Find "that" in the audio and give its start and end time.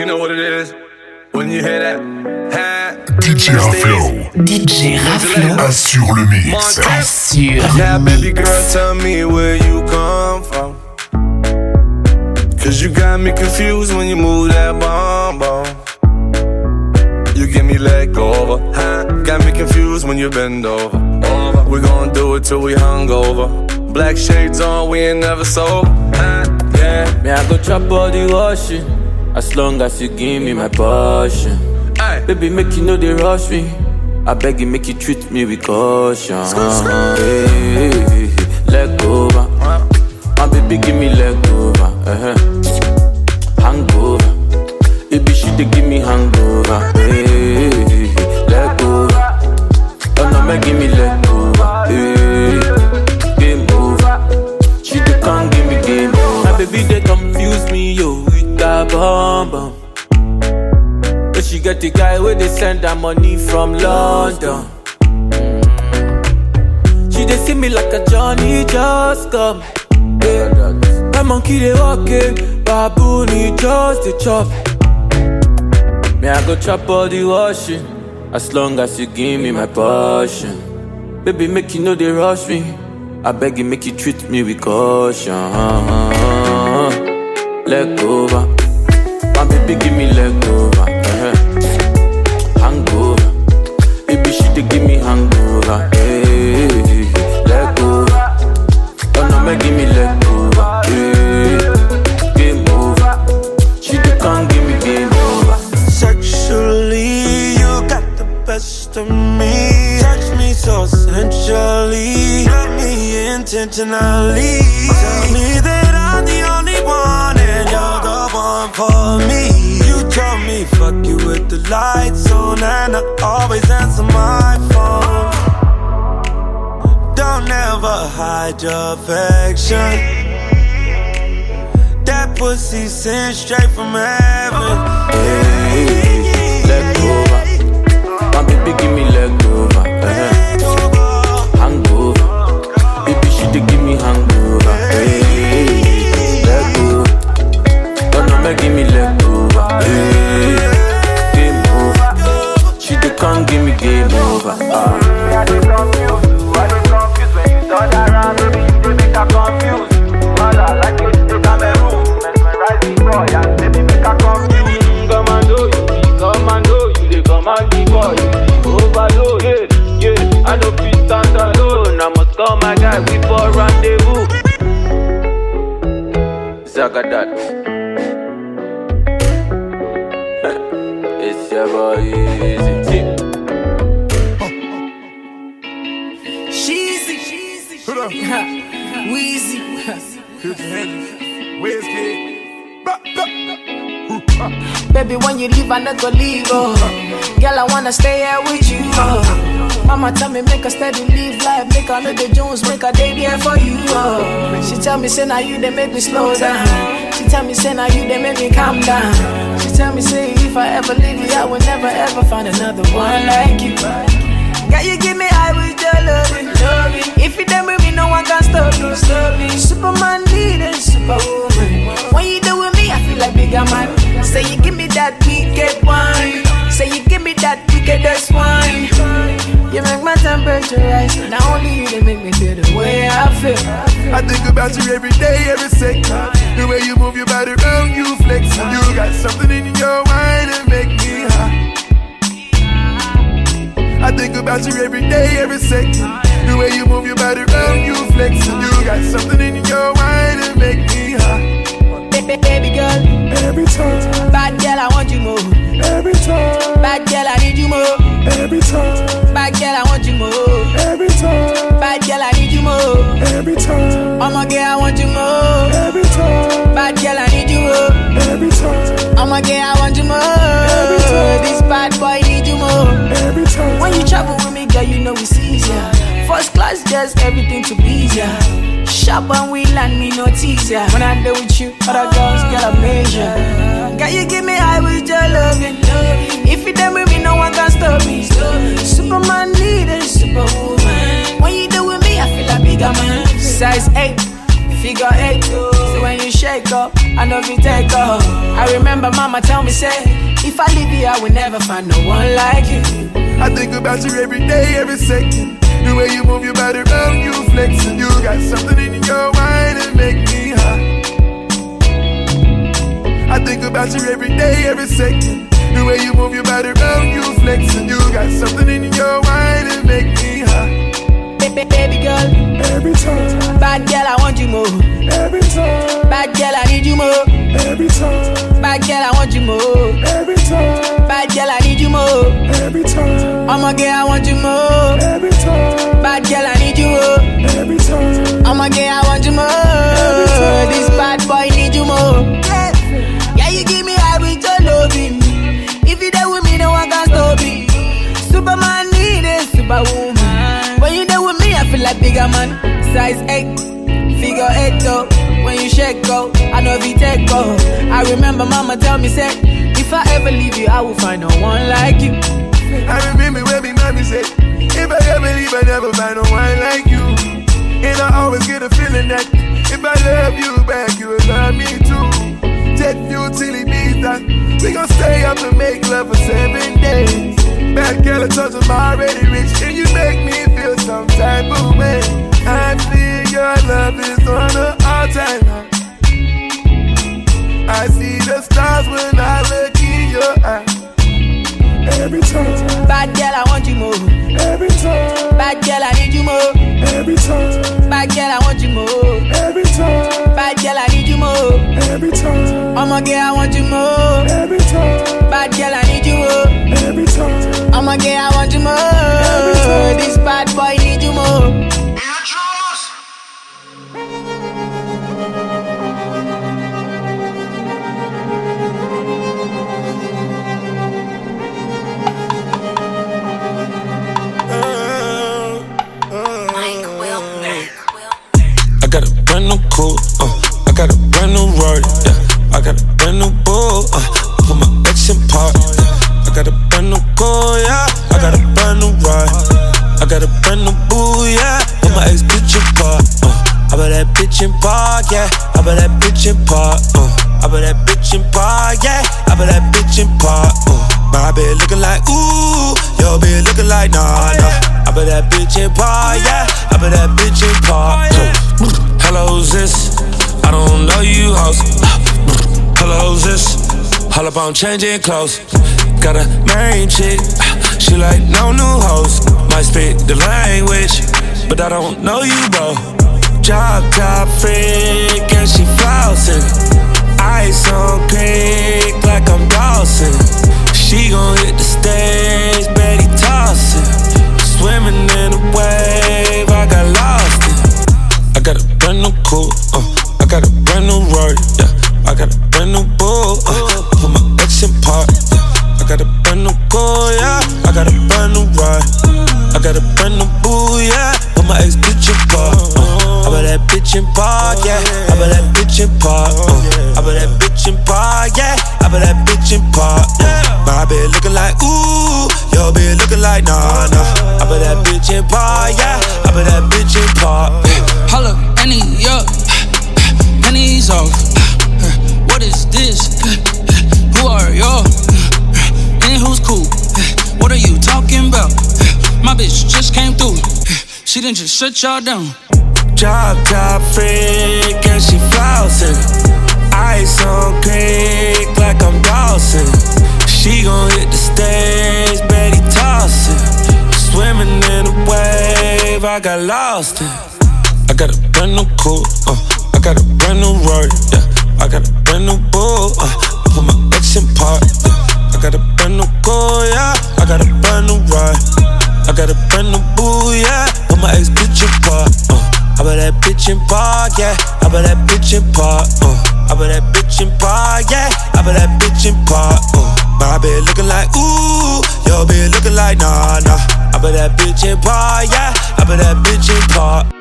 1.78-2.00, 14.48-14.80, 115.60-115.92, 132.04-132.36, 224.94-225.18, 227.42-227.66, 240.54-240.64, 309.78-309.92, 319.70-319.82, 369.08-369.26, 374.02-374.22, 563.00-563.14, 564.84-565.00, 566.68-566.84, 568.56-568.68, 574.12-574.36, 576.00-576.16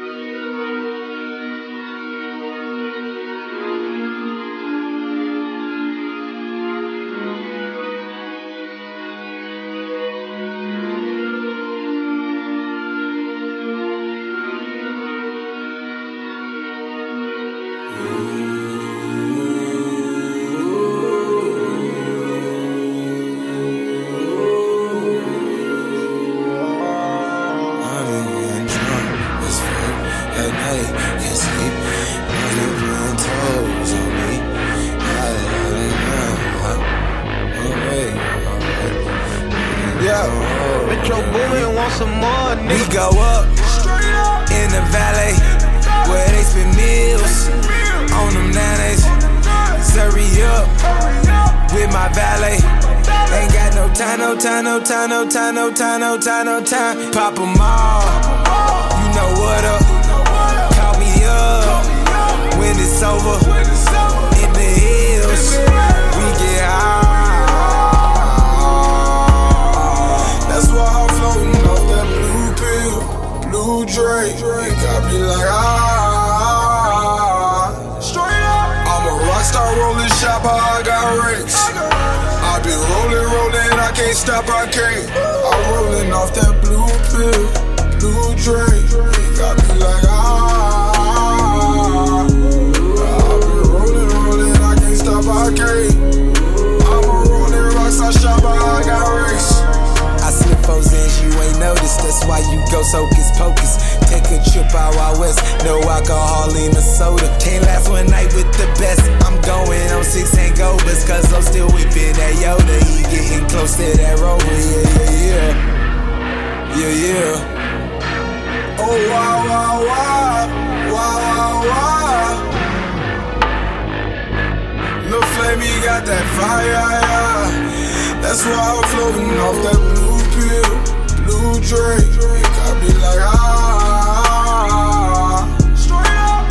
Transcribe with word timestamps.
Noticed. 101.90 102.02
That's 102.04 102.26
why 102.26 102.40
you 102.52 102.60
go 102.72 102.84
hocus 102.84 103.32
pocus. 103.38 103.78
Take 104.10 104.26
a 104.32 104.40
trip 104.52 104.74
out 104.76 104.96
out 104.98 105.18
west, 105.20 105.40
no 105.66 105.82
alcohol 105.82 106.56
in 106.56 106.72
the 106.72 106.82
soda. 106.82 107.28
Can't 107.40 107.64
last 107.66 107.90
one 107.90 108.08
night 108.08 108.34
with 108.34 108.52
the 108.54 108.68
best. 108.80 109.02
I'm 109.26 109.40
going 109.42 109.92
on 109.92 110.04
six 110.04 110.36
hangovers, 110.36 111.08
cause 111.08 111.34
I'm 111.34 111.42
still 111.42 111.68
whipping 111.70 112.14
that 112.14 112.34
Yoda. 112.42 112.80
He 112.88 113.04
getting 113.04 113.48
close 113.50 113.76
to 113.78 113.98
that 113.98 114.20
rover, 114.20 114.46
yeah, 114.46 114.84
yeah, 115.00 115.30
yeah. 115.30 115.52
Yeah, 116.78 116.94
yeah. 117.06 117.58
Oh, 118.80 118.98
wow, 119.10 119.38
wow, 119.50 119.76
wow. 119.90 120.48
Wow, 120.90 121.18
wow, 121.28 121.56
wow. 121.70 122.34
Lil' 125.10 125.30
Flamey 125.34 125.74
got 125.84 126.06
that 126.06 126.26
fire, 126.38 126.72
yeah. 126.72 128.22
That's 128.22 128.42
why 128.46 128.54
I'm 128.54 128.84
floating 128.90 129.38
off 129.40 129.58
that 129.64 129.80
blue 129.96 130.09
blue 131.40 131.60
Drake. 131.64 132.12
Got 132.20 132.76
me 132.84 132.92
like 133.00 133.24
ah. 133.24 134.68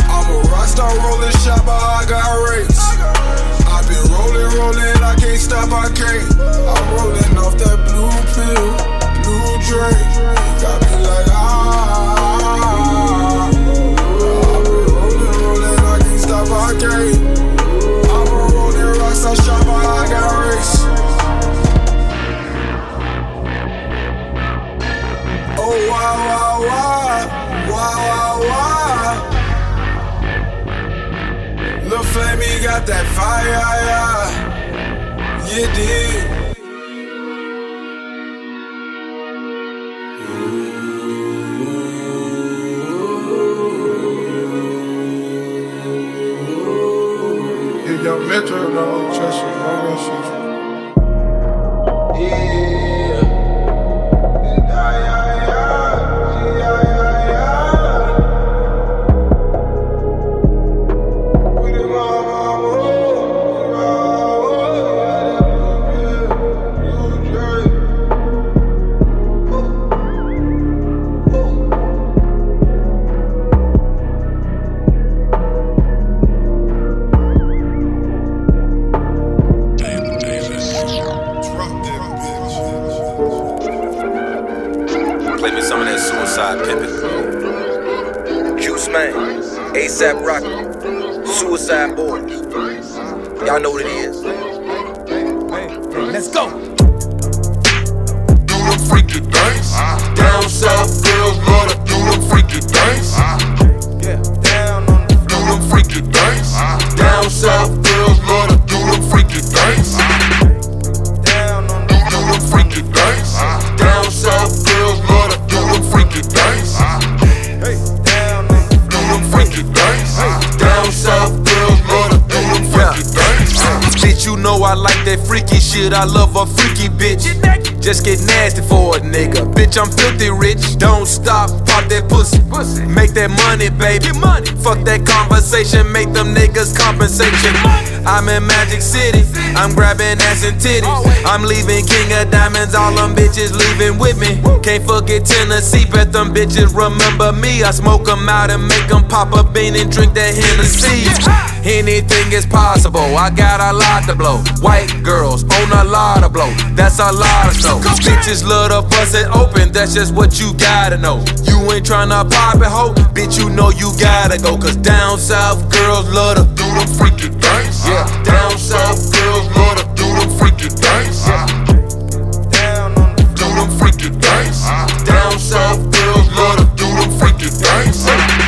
I'm 0.09 0.27
a 0.33 0.37
rockstar 0.49 0.97
rolling 1.05 1.37
shopper, 1.45 1.71
I 1.71 2.05
got 2.09 2.25
race. 2.49 2.81
I 3.69 3.85
been 3.87 4.05
rolling, 4.13 4.49
rolling, 4.57 5.03
I 5.05 5.15
can't 5.21 5.41
stop, 5.41 5.71
I 5.73 5.89
can't. 5.93 6.25
I'm 6.41 6.85
rolling 6.97 7.37
off 7.37 7.55
that 7.61 7.79
blue 7.85 8.09
pill, 8.33 8.69
blue 9.25 9.59
Drake. 9.69 10.13
Got 10.63 10.81
me 10.83 10.93
like 11.05 11.29
ah. 11.31 12.49
I've 13.49 13.53
been 13.53 14.85
rolling, 14.89 15.37
rolling, 15.45 15.81
I 15.85 15.99
can't 16.01 16.21
stop, 16.21 16.49
I 16.49 16.73
can't. 16.81 17.21
I'm 18.09 18.29
a 18.29 18.41
rolling 18.55 18.93
rockstar 19.01 19.37
shopper, 19.45 19.71
I 19.71 20.09
got 20.09 20.33
race. 20.33 20.38
Got 32.79 32.87
that 32.87 33.07
fire. 33.17 33.59
You 35.49 35.67
did. 35.75 36.38
Do 119.51 119.63
things. 119.63 120.17
Down 120.59 120.93
south 120.93 121.33
girls 121.45 121.81
love 121.89 122.11
to 122.11 122.19
do 122.29 122.41
them 122.53 122.65
freaky 122.73 123.03
things. 123.03 123.53
Bitch, 124.03 124.27
you 124.27 124.37
know 124.37 124.63
I 124.63 124.75
like 124.75 125.05
that 125.05 125.25
freaky 125.27 125.59
shit. 125.59 125.93
I 125.93 126.05
love 126.05 126.37
a 126.37 126.47
freaky 126.47 126.89
bitch. 126.89 127.25
Just 127.81 128.05
get 128.05 128.21
nasty 128.27 128.63
for 128.63 128.97
a 128.97 129.01
nigga. 129.01 129.53
Bitch, 129.55 129.79
I'm 129.81 129.91
filthy 129.91 130.31
rich. 130.31 130.77
Don't 130.79 131.07
stop, 131.07 131.51
pop 131.79 131.91
that 131.91 132.09
pussy. 132.09 132.39
Make 132.87 133.13
that 133.15 133.31
money, 133.31 133.71
baby. 133.71 134.11
Money. 134.19 134.51
Fuck 134.59 134.83
that 134.85 135.07
conversation, 135.07 135.91
make 135.93 136.13
them 136.13 136.35
niggas 136.35 136.75
compensation. 136.75 137.55
I'm 138.07 138.29
in 138.29 138.47
Magic 138.47 138.83
City. 138.83 139.23
I'm 139.55 139.75
grabbing 139.75 140.19
ass 140.27 140.45
and 140.45 140.59
titties. 140.59 140.89
I'm 141.25 141.43
leaving 141.43 141.87
King 141.87 142.11
of 142.19 142.31
Diamonds. 142.31 142.75
All 142.75 142.95
them 142.95 143.15
bitches 143.15 143.55
leaving 143.55 143.99
with 143.99 144.19
me. 144.19 144.41
Can't 144.63 144.83
forget 144.83 145.25
Tennessee, 145.25 145.85
bet 145.87 146.13
them 146.13 146.35
bitches 146.35 146.75
remember 146.75 147.33
me. 147.33 147.63
I 147.63 147.71
smoke 147.71 148.05
them 148.05 148.29
out 148.29 148.51
and 148.51 148.67
make 148.67 148.89
them 148.89 149.07
pop 149.07 149.33
a 149.35 149.45
bean 149.45 149.77
and 149.77 149.91
drink 149.91 150.15
that 150.15 150.35
Hennessy. 150.35 151.07
Anything 151.69 152.33
is 152.33 152.47
possible. 152.47 153.15
I 153.15 153.29
got 153.29 153.61
a 153.61 153.77
lot 153.77 154.09
to 154.09 154.17
blow. 154.17 154.39
White 154.65 154.89
girls 155.03 155.45
on 155.45 155.71
a 155.71 155.85
lot 155.85 156.25
of 156.25 156.33
blow. 156.33 156.49
That's 156.73 156.99
a 156.99 157.13
lot 157.13 157.49
of 157.49 157.61
snow. 157.61 157.79
Bitches 158.01 158.43
love 158.43 158.71
to 158.73 158.89
bust 158.89 159.15
it 159.15 159.29
open. 159.37 159.71
That's 159.71 159.93
just 159.93 160.15
what 160.15 160.41
you 160.41 160.55
gotta 160.55 160.97
know. 160.97 161.23
You 161.45 161.61
ain't 161.71 161.85
tryna 161.85 162.25
pop 162.31 162.57
it, 162.57 162.73
ho. 162.73 162.95
Bitch, 163.13 163.39
you 163.39 163.51
know 163.51 163.69
you 163.69 163.93
gotta 164.01 164.41
go. 164.41 164.57
Cause 164.57 164.77
down 164.77 165.19
south 165.19 165.71
girls 165.71 166.09
love 166.09 166.37
to 166.37 166.45
do 166.57 166.65
the 166.73 166.89
freaky 166.97 167.29
things. 167.29 167.85
Yeah. 167.85 168.09
Down 168.25 168.57
south 168.57 169.13
girls 169.13 169.45
love 169.55 169.77
to 169.77 169.85
do 169.93 170.09
the 170.17 170.27
freaky 170.41 170.73
things. 170.73 171.29
Do 173.37 173.45
them 173.45 173.69
freaky 173.77 174.09
things. 174.09 174.65
Down 175.05 175.39
south 175.39 175.85
girls 175.93 176.33
love 176.33 176.57
to 176.57 176.67
do 176.81 176.89
them 176.97 177.11
freaky 177.21 177.51
things. 177.53 178.48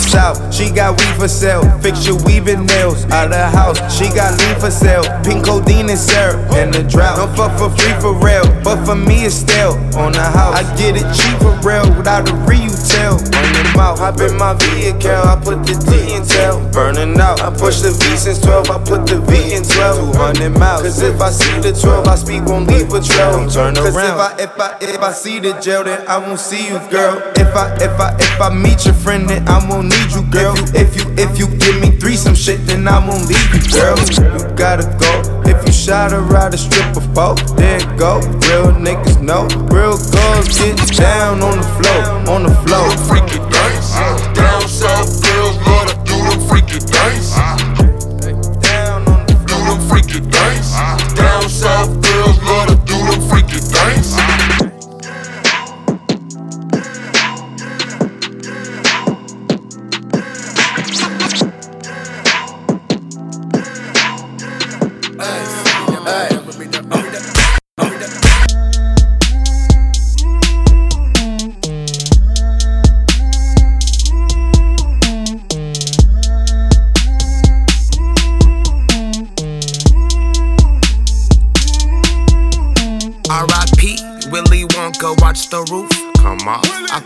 South, 0.00 0.38
She 0.54 0.70
got 0.70 0.98
weed 0.98 1.14
for 1.16 1.28
sale. 1.28 1.62
Fix 1.80 2.06
your 2.06 2.16
weaving 2.24 2.66
nails 2.66 3.04
out 3.10 3.30
the 3.30 3.48
house. 3.50 3.78
She 3.92 4.08
got 4.14 4.38
lean 4.40 4.56
for 4.58 4.70
sale. 4.70 5.04
Pink 5.24 5.44
codeine 5.44 5.90
and 5.90 5.98
syrup 5.98 6.40
in 6.56 6.70
the 6.70 6.82
drought. 6.82 7.16
Don't 7.16 7.34
fuck 7.36 7.52
for 7.58 7.70
free 7.76 7.94
for 8.00 8.14
real, 8.14 8.44
but 8.62 8.84
for 8.84 8.94
me 8.94 9.24
it's 9.24 9.36
stale 9.36 9.74
on 9.96 10.12
the 10.12 10.22
house. 10.22 10.56
I 10.56 10.62
get 10.76 10.96
it 10.96 11.06
cheap 11.14 11.36
for 11.38 11.54
real 11.66 11.86
without 11.96 12.28
a 12.28 12.34
retail 12.48 13.14
on 13.14 13.46
your 13.54 13.68
mouth. 13.76 13.98
Hop 13.98 14.20
in 14.20 14.36
my 14.36 14.54
vehicle, 14.54 15.10
I 15.10 15.36
put 15.42 15.64
the 15.66 15.74
D 15.88 16.14
in 16.14 16.24
tail. 16.24 16.60
Burning 16.72 17.18
out. 17.20 17.40
I 17.40 17.50
push 17.50 17.80
the 17.80 17.90
V 17.90 18.16
since 18.16 18.40
12. 18.40 18.70
I 18.70 18.78
put 18.84 19.06
the 19.06 19.20
V 19.20 19.54
in 19.54 19.62
12. 19.62 20.14
200 20.14 20.50
miles. 20.50 20.82
Cause 20.82 21.02
if 21.02 21.20
I 21.20 21.30
see 21.30 21.60
the 21.60 21.72
12, 21.72 22.06
I 22.06 22.14
speak 22.14 22.44
won't 22.44 22.68
leave 22.68 22.92
a 22.92 23.00
trail. 23.00 23.32
Don't 23.32 23.50
turn 23.52 23.76
around. 23.76 23.84
Cause 23.84 23.96
if 23.96 24.18
I 24.18 24.30
if 24.38 24.60
I 24.60 24.78
if 24.80 25.00
I 25.00 25.12
see 25.12 25.38
the 25.38 25.52
jail, 25.60 25.84
then 25.84 26.06
I 26.06 26.18
won't 26.18 26.40
see 26.40 26.66
you, 26.68 26.78
girl. 26.90 27.22
If 27.36 27.49
I 27.56 27.74
if 27.82 27.98
I 28.00 28.14
if 28.18 28.40
I 28.40 28.54
meet 28.54 28.84
your 28.84 28.94
friend, 28.94 29.28
then 29.28 29.46
I 29.48 29.58
won't 29.68 29.88
need 29.88 30.12
you, 30.12 30.22
girl. 30.30 30.54
If 30.74 30.96
you 30.96 31.04
if 31.16 31.38
you 31.38 31.46
if 31.50 31.50
you 31.50 31.58
give 31.58 31.80
me 31.80 31.90
threesome 31.98 32.34
shit, 32.34 32.66
then 32.66 32.86
I 32.86 32.98
won't 33.06 33.26
leave 33.28 33.48
you, 33.54 33.62
girl. 33.72 33.96
You 33.98 34.56
gotta 34.56 34.84
go. 34.98 35.42
If 35.48 35.64
you 35.66 35.72
shot 35.72 36.12
her 36.12 36.20
ride 36.20 36.54
a 36.54 36.58
strip 36.58 36.96
of 36.96 37.04
folk, 37.14 37.38
there 37.56 37.78
it 37.78 37.98
go. 37.98 38.20
Real 38.48 38.72
niggas 38.74 39.20
know. 39.20 39.48
Real 39.72 39.96
girls 39.96 40.48
get 40.58 40.76
down 40.96 41.42
on 41.42 41.58
the 41.58 41.68
floor, 41.78 42.02
on 42.34 42.42
the 42.44 42.54
floor. 42.66 42.90
Freaky 43.08 43.38
dance. 43.50 43.94
Down 44.36 44.68
south 44.68 45.22
girls 45.22 45.56
love 45.66 45.88
to 45.88 45.96
do 46.04 46.16
them 46.28 46.40
freaky 46.48 46.78
dance. 46.78 47.34
Do 49.48 49.56
them 49.64 49.80
freaky 49.88 50.20
dance. 50.20 50.72
Down 51.14 51.48
south 51.48 52.00
girls 52.02 52.38
love 52.42 52.68
to 52.68 52.76
do 52.84 52.98
them 53.10 53.20
freaky 53.28 53.60
dance. 53.72 54.49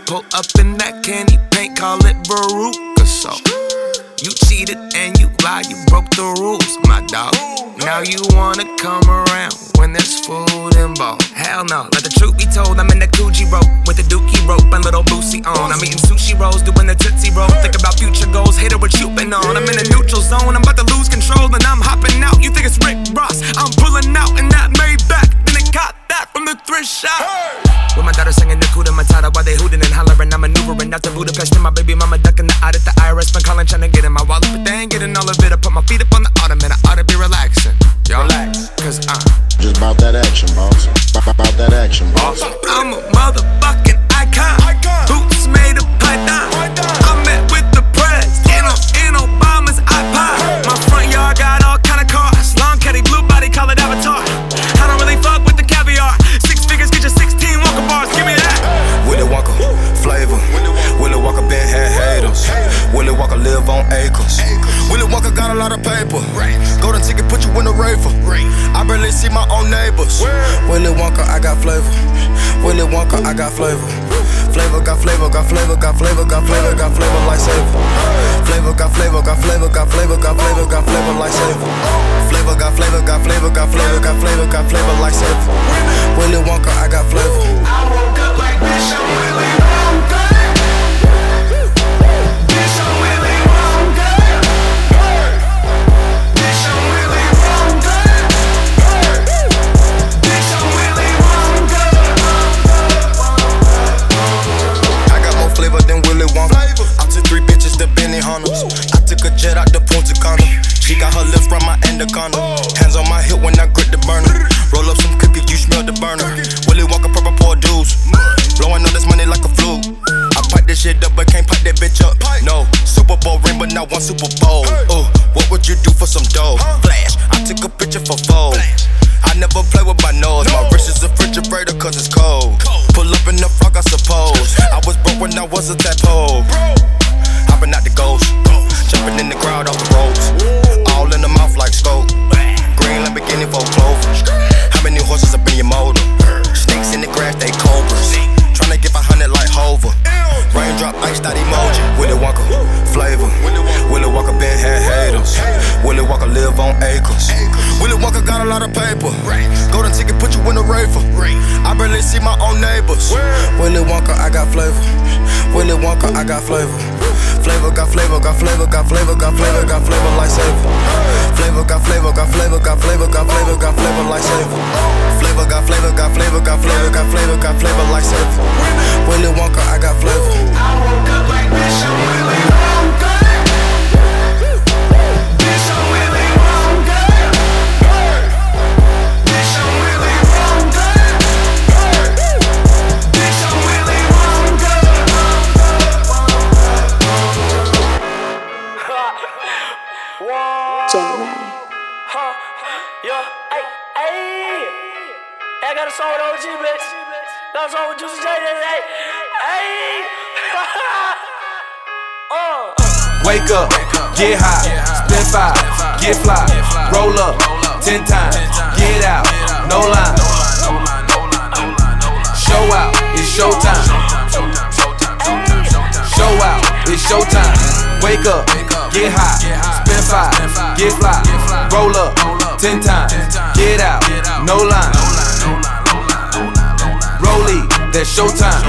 Pull 0.05 0.23
up 0.33 0.45
in 0.59 0.77
that 0.77 1.01
candy 1.03 1.37
paint, 1.51 1.77
call 1.77 1.97
it 2.05 2.17
Veruca. 2.29 3.05
So 3.05 3.33
you 4.21 4.31
cheated 4.45 4.77
and 4.95 5.17
you 5.17 5.29
lied, 5.43 5.65
you 5.65 5.77
broke 5.89 6.09
the 6.13 6.25
rules, 6.37 6.77
my 6.85 7.01
dog. 7.09 7.33
Now 7.81 8.01
you 8.01 8.21
wanna 8.37 8.65
come 8.77 9.05
around 9.09 9.53
when 9.77 9.93
there's 9.93 10.21
food 10.25 10.75
involved. 10.77 11.25
Hell 11.33 11.65
no, 11.65 11.89
let 11.93 12.05
the 12.05 12.13
truth 12.13 12.37
be 12.37 12.45
told. 12.45 12.79
I'm 12.79 12.89
in 12.93 12.99
the 12.99 13.09
Gucci 13.17 13.49
rope 13.49 13.67
with 13.85 13.97
the 13.97 14.05
Dookie 14.05 14.41
rope 14.45 14.69
and 14.73 14.85
little 14.85 15.03
Boosie 15.03 15.45
on. 15.45 15.73
I'm 15.73 15.81
eating 15.81 16.01
sushi 16.01 16.37
rolls, 16.37 16.61
doing 16.61 16.87
the 16.87 16.95
Tootsie 16.95 17.33
roll. 17.33 17.49
Think 17.61 17.75
about 17.77 17.97
future 17.97 18.29
goals, 18.29 18.57
hit 18.57 18.73
it 18.73 18.79
what 18.79 18.93
you 19.01 19.09
been 19.09 19.33
on. 19.33 19.57
I'm 19.57 19.65
in 19.65 19.77
a 19.77 19.85
neutral 19.89 20.21
zone, 20.21 20.53
I'm 20.53 20.61
about 20.61 20.77
to 20.77 20.87
lose 20.95 21.09
control 21.09 21.49
and 21.49 21.63
I'm 21.65 21.81
hopping 21.81 22.21
out. 22.21 22.41
You 22.41 22.53
think 22.53 22.65
it's 22.65 22.79
Rick 22.85 22.97
Ross? 23.17 23.41
I'm 23.57 23.73
pulling 23.81 24.13
out 24.15 24.37
in 24.37 24.49
that 24.53 24.69
Maybach. 24.77 25.29
Then 25.45 25.57
it 25.61 25.73
got 26.15 26.31
from 26.31 26.45
the 26.45 26.55
thrift 26.63 26.87
shop. 26.87 27.19
With 27.95 28.05
my 28.05 28.11
daughter 28.11 28.31
singing 28.31 28.59
the 28.59 28.67
Kuda 28.71 28.91
Matata 28.95 29.33
while 29.35 29.43
they 29.43 29.55
hooting 29.55 29.81
and 29.83 29.91
hollering. 29.91 30.31
I'm 30.33 30.41
maneuvering 30.41 30.93
out 30.93 31.03
to 31.03 31.11
Budapest 31.11 31.53
and 31.55 31.63
my 31.63 31.71
baby 31.71 31.95
mama 31.95 32.17
ducking 32.17 32.47
the 32.47 32.55
out 32.63 32.75
at 32.75 32.83
the 32.87 32.93
IRS. 33.03 33.33
Been 33.33 33.43
calling, 33.43 33.67
trying 33.67 33.83
to 33.83 33.91
get 33.91 34.05
in 34.05 34.13
my 34.13 34.23
wallet, 34.23 34.47
but 34.51 34.63
they 34.63 34.75
ain't 34.83 34.91
getting 34.91 35.15
all 35.17 35.27
of 35.27 35.37
it. 35.39 35.51
I 35.51 35.57
put 35.57 35.73
my 35.73 35.83
feet 35.83 36.01
up 36.01 36.11
on 36.15 36.23
the 36.23 36.31
ottoman, 36.43 36.71
I 36.71 36.77
ought 36.87 36.99
to 36.99 37.03
be 37.03 37.15
relaxing. 37.15 37.75
Yo, 38.07 38.21
relax, 38.23 38.69
cause 38.79 38.97
I'm 39.07 39.23
Just 39.59 39.77
about 39.77 39.97
that 39.99 40.15
action, 40.15 40.47
boss. 40.55 40.87
About 41.15 41.55
that 41.59 41.73
action, 41.73 42.07
boss. 42.15 42.39
I'm 42.43 42.93
a 42.95 42.99
motherfucking 43.11 43.99
icon. 44.15 44.55
Boots 45.09 45.47
made 45.47 45.75
of 45.79 45.87
python. 45.99 46.47
I 47.11 47.24
Willy 63.15 63.31
Wonka 63.31 63.43
live 63.43 63.69
on 63.69 63.85
acres. 63.93 64.43
Willy 64.91 65.07
Wonka 65.07 65.31
got 65.33 65.49
a 65.49 65.55
lot 65.55 65.71
of 65.71 65.79
paper. 65.79 66.19
Golden 66.83 67.01
ticket 67.01 67.23
put 67.29 67.45
you 67.45 67.51
in 67.55 67.63
the 67.63 67.71
raver. 67.71 68.11
I 68.75 68.83
barely 68.83 69.11
see 69.11 69.29
my 69.29 69.47
own 69.47 69.71
neighbors. 69.71 70.19
Willy 70.67 70.91
Wonka, 70.91 71.23
I 71.23 71.39
got 71.39 71.55
flavor. 71.63 71.87
Willy 72.59 72.83
Wonka, 72.83 73.23
I 73.23 73.33
got 73.33 73.53
flavor. 73.53 73.87
Flavor 74.51 74.83
got 74.83 74.99
flavor, 74.99 75.29
got 75.29 75.47
flavor, 75.47 75.79
got 75.79 75.95
flavor, 75.95 76.25
got 76.25 76.43
flavor, 76.43 76.75
got 76.75 76.91
flavor 76.91 77.21
like 77.23 77.39
savor. 77.39 77.79
Flavor 78.51 78.73
got 78.75 78.91
flavor, 78.91 79.21
got 79.23 79.39
flavor, 79.39 79.69
got 79.71 79.87
flavor, 79.87 80.17
got 80.19 80.35
flavor, 80.35 80.67
got 80.67 80.83
flavor 80.83 81.15
like 81.15 81.31
savor. 81.31 81.71
Flavor 82.27 82.55
got 82.59 82.75
flavor, 82.75 82.99
got 82.99 83.23
flavor, 83.23 83.49
got 83.49 83.71
flavor, 83.71 83.99
got 84.03 84.15
flavor, 84.19 84.47
got 84.51 84.65
flavor 84.67 84.95
like 84.99 85.15
savor. 85.15 85.55
Willy 86.19 86.43
Wonka, 86.43 86.71
I 86.83 86.91
got 86.91 87.07
flavor. 87.07 87.47
I 87.63 87.79
woke 87.87 88.19
up 88.19 88.35
like 88.35 88.59
bitch, 88.59 88.91
I'm 88.91 89.07
Willy 89.07 89.64
But 123.85 123.91
one 123.91 124.01
Super. 124.01 124.44
Flavor. 174.47 175.19
Flavor 175.19 175.49
got 175.49 175.63
flavor, 175.65 175.91
got 175.95 176.13
flavor, 176.13 176.41
got 176.41 176.59
flavor, 176.61 176.91
got 176.91 177.09
flavor, 177.11 177.37
got 177.37 177.59
flavor 177.59 177.83
like 177.91 178.03
savor. 178.03 178.43
Willy 179.07 179.31
Wonka, 179.37 179.61
I 179.69 179.77
got 179.79 179.95
flavor. 180.01 180.31
I 180.53 180.71
woke 180.81 181.09
up 181.09 181.29
like 181.29 181.49
bitch, 181.49 181.85
I'm 181.85 182.49
Willy 182.49 182.54
Wake 213.25 213.49
up, 213.49 213.69
get 214.15 214.37
high, 214.37 214.61
spin 215.01 215.25
five, 215.33 215.57
get 215.99 216.15
fly, 216.21 216.45
roll 216.93 217.17
up, 217.17 217.41
ten 217.81 218.05
times, 218.05 218.37
get 218.77 219.01
out, 219.01 219.25
no 219.65 219.81
line. 219.81 220.13
Show 222.37 222.61
out, 222.69 222.93
it's 223.17 223.25
showtime. 223.33 223.81
Show 224.29 224.45
time 224.53 225.65
show 226.05 226.31
out, 226.37 226.61
it's 226.85 227.01
showtime. 227.01 227.49
Wake 228.05 228.29
up, 228.29 228.45
get 228.93 229.09
high, 229.09 229.41
spin 229.81 230.03
five, 230.05 230.77
get 230.77 230.93
fly, 230.93 231.17
roll 231.73 231.97
up, 231.97 232.13
ten 232.59 232.79
times, 232.79 233.11
get 233.57 233.81
out, 233.81 234.05
no 234.45 234.57
line. 234.61 234.93
Rollie, 237.25 237.65
that's 237.91 238.05
showtime. 238.05 238.61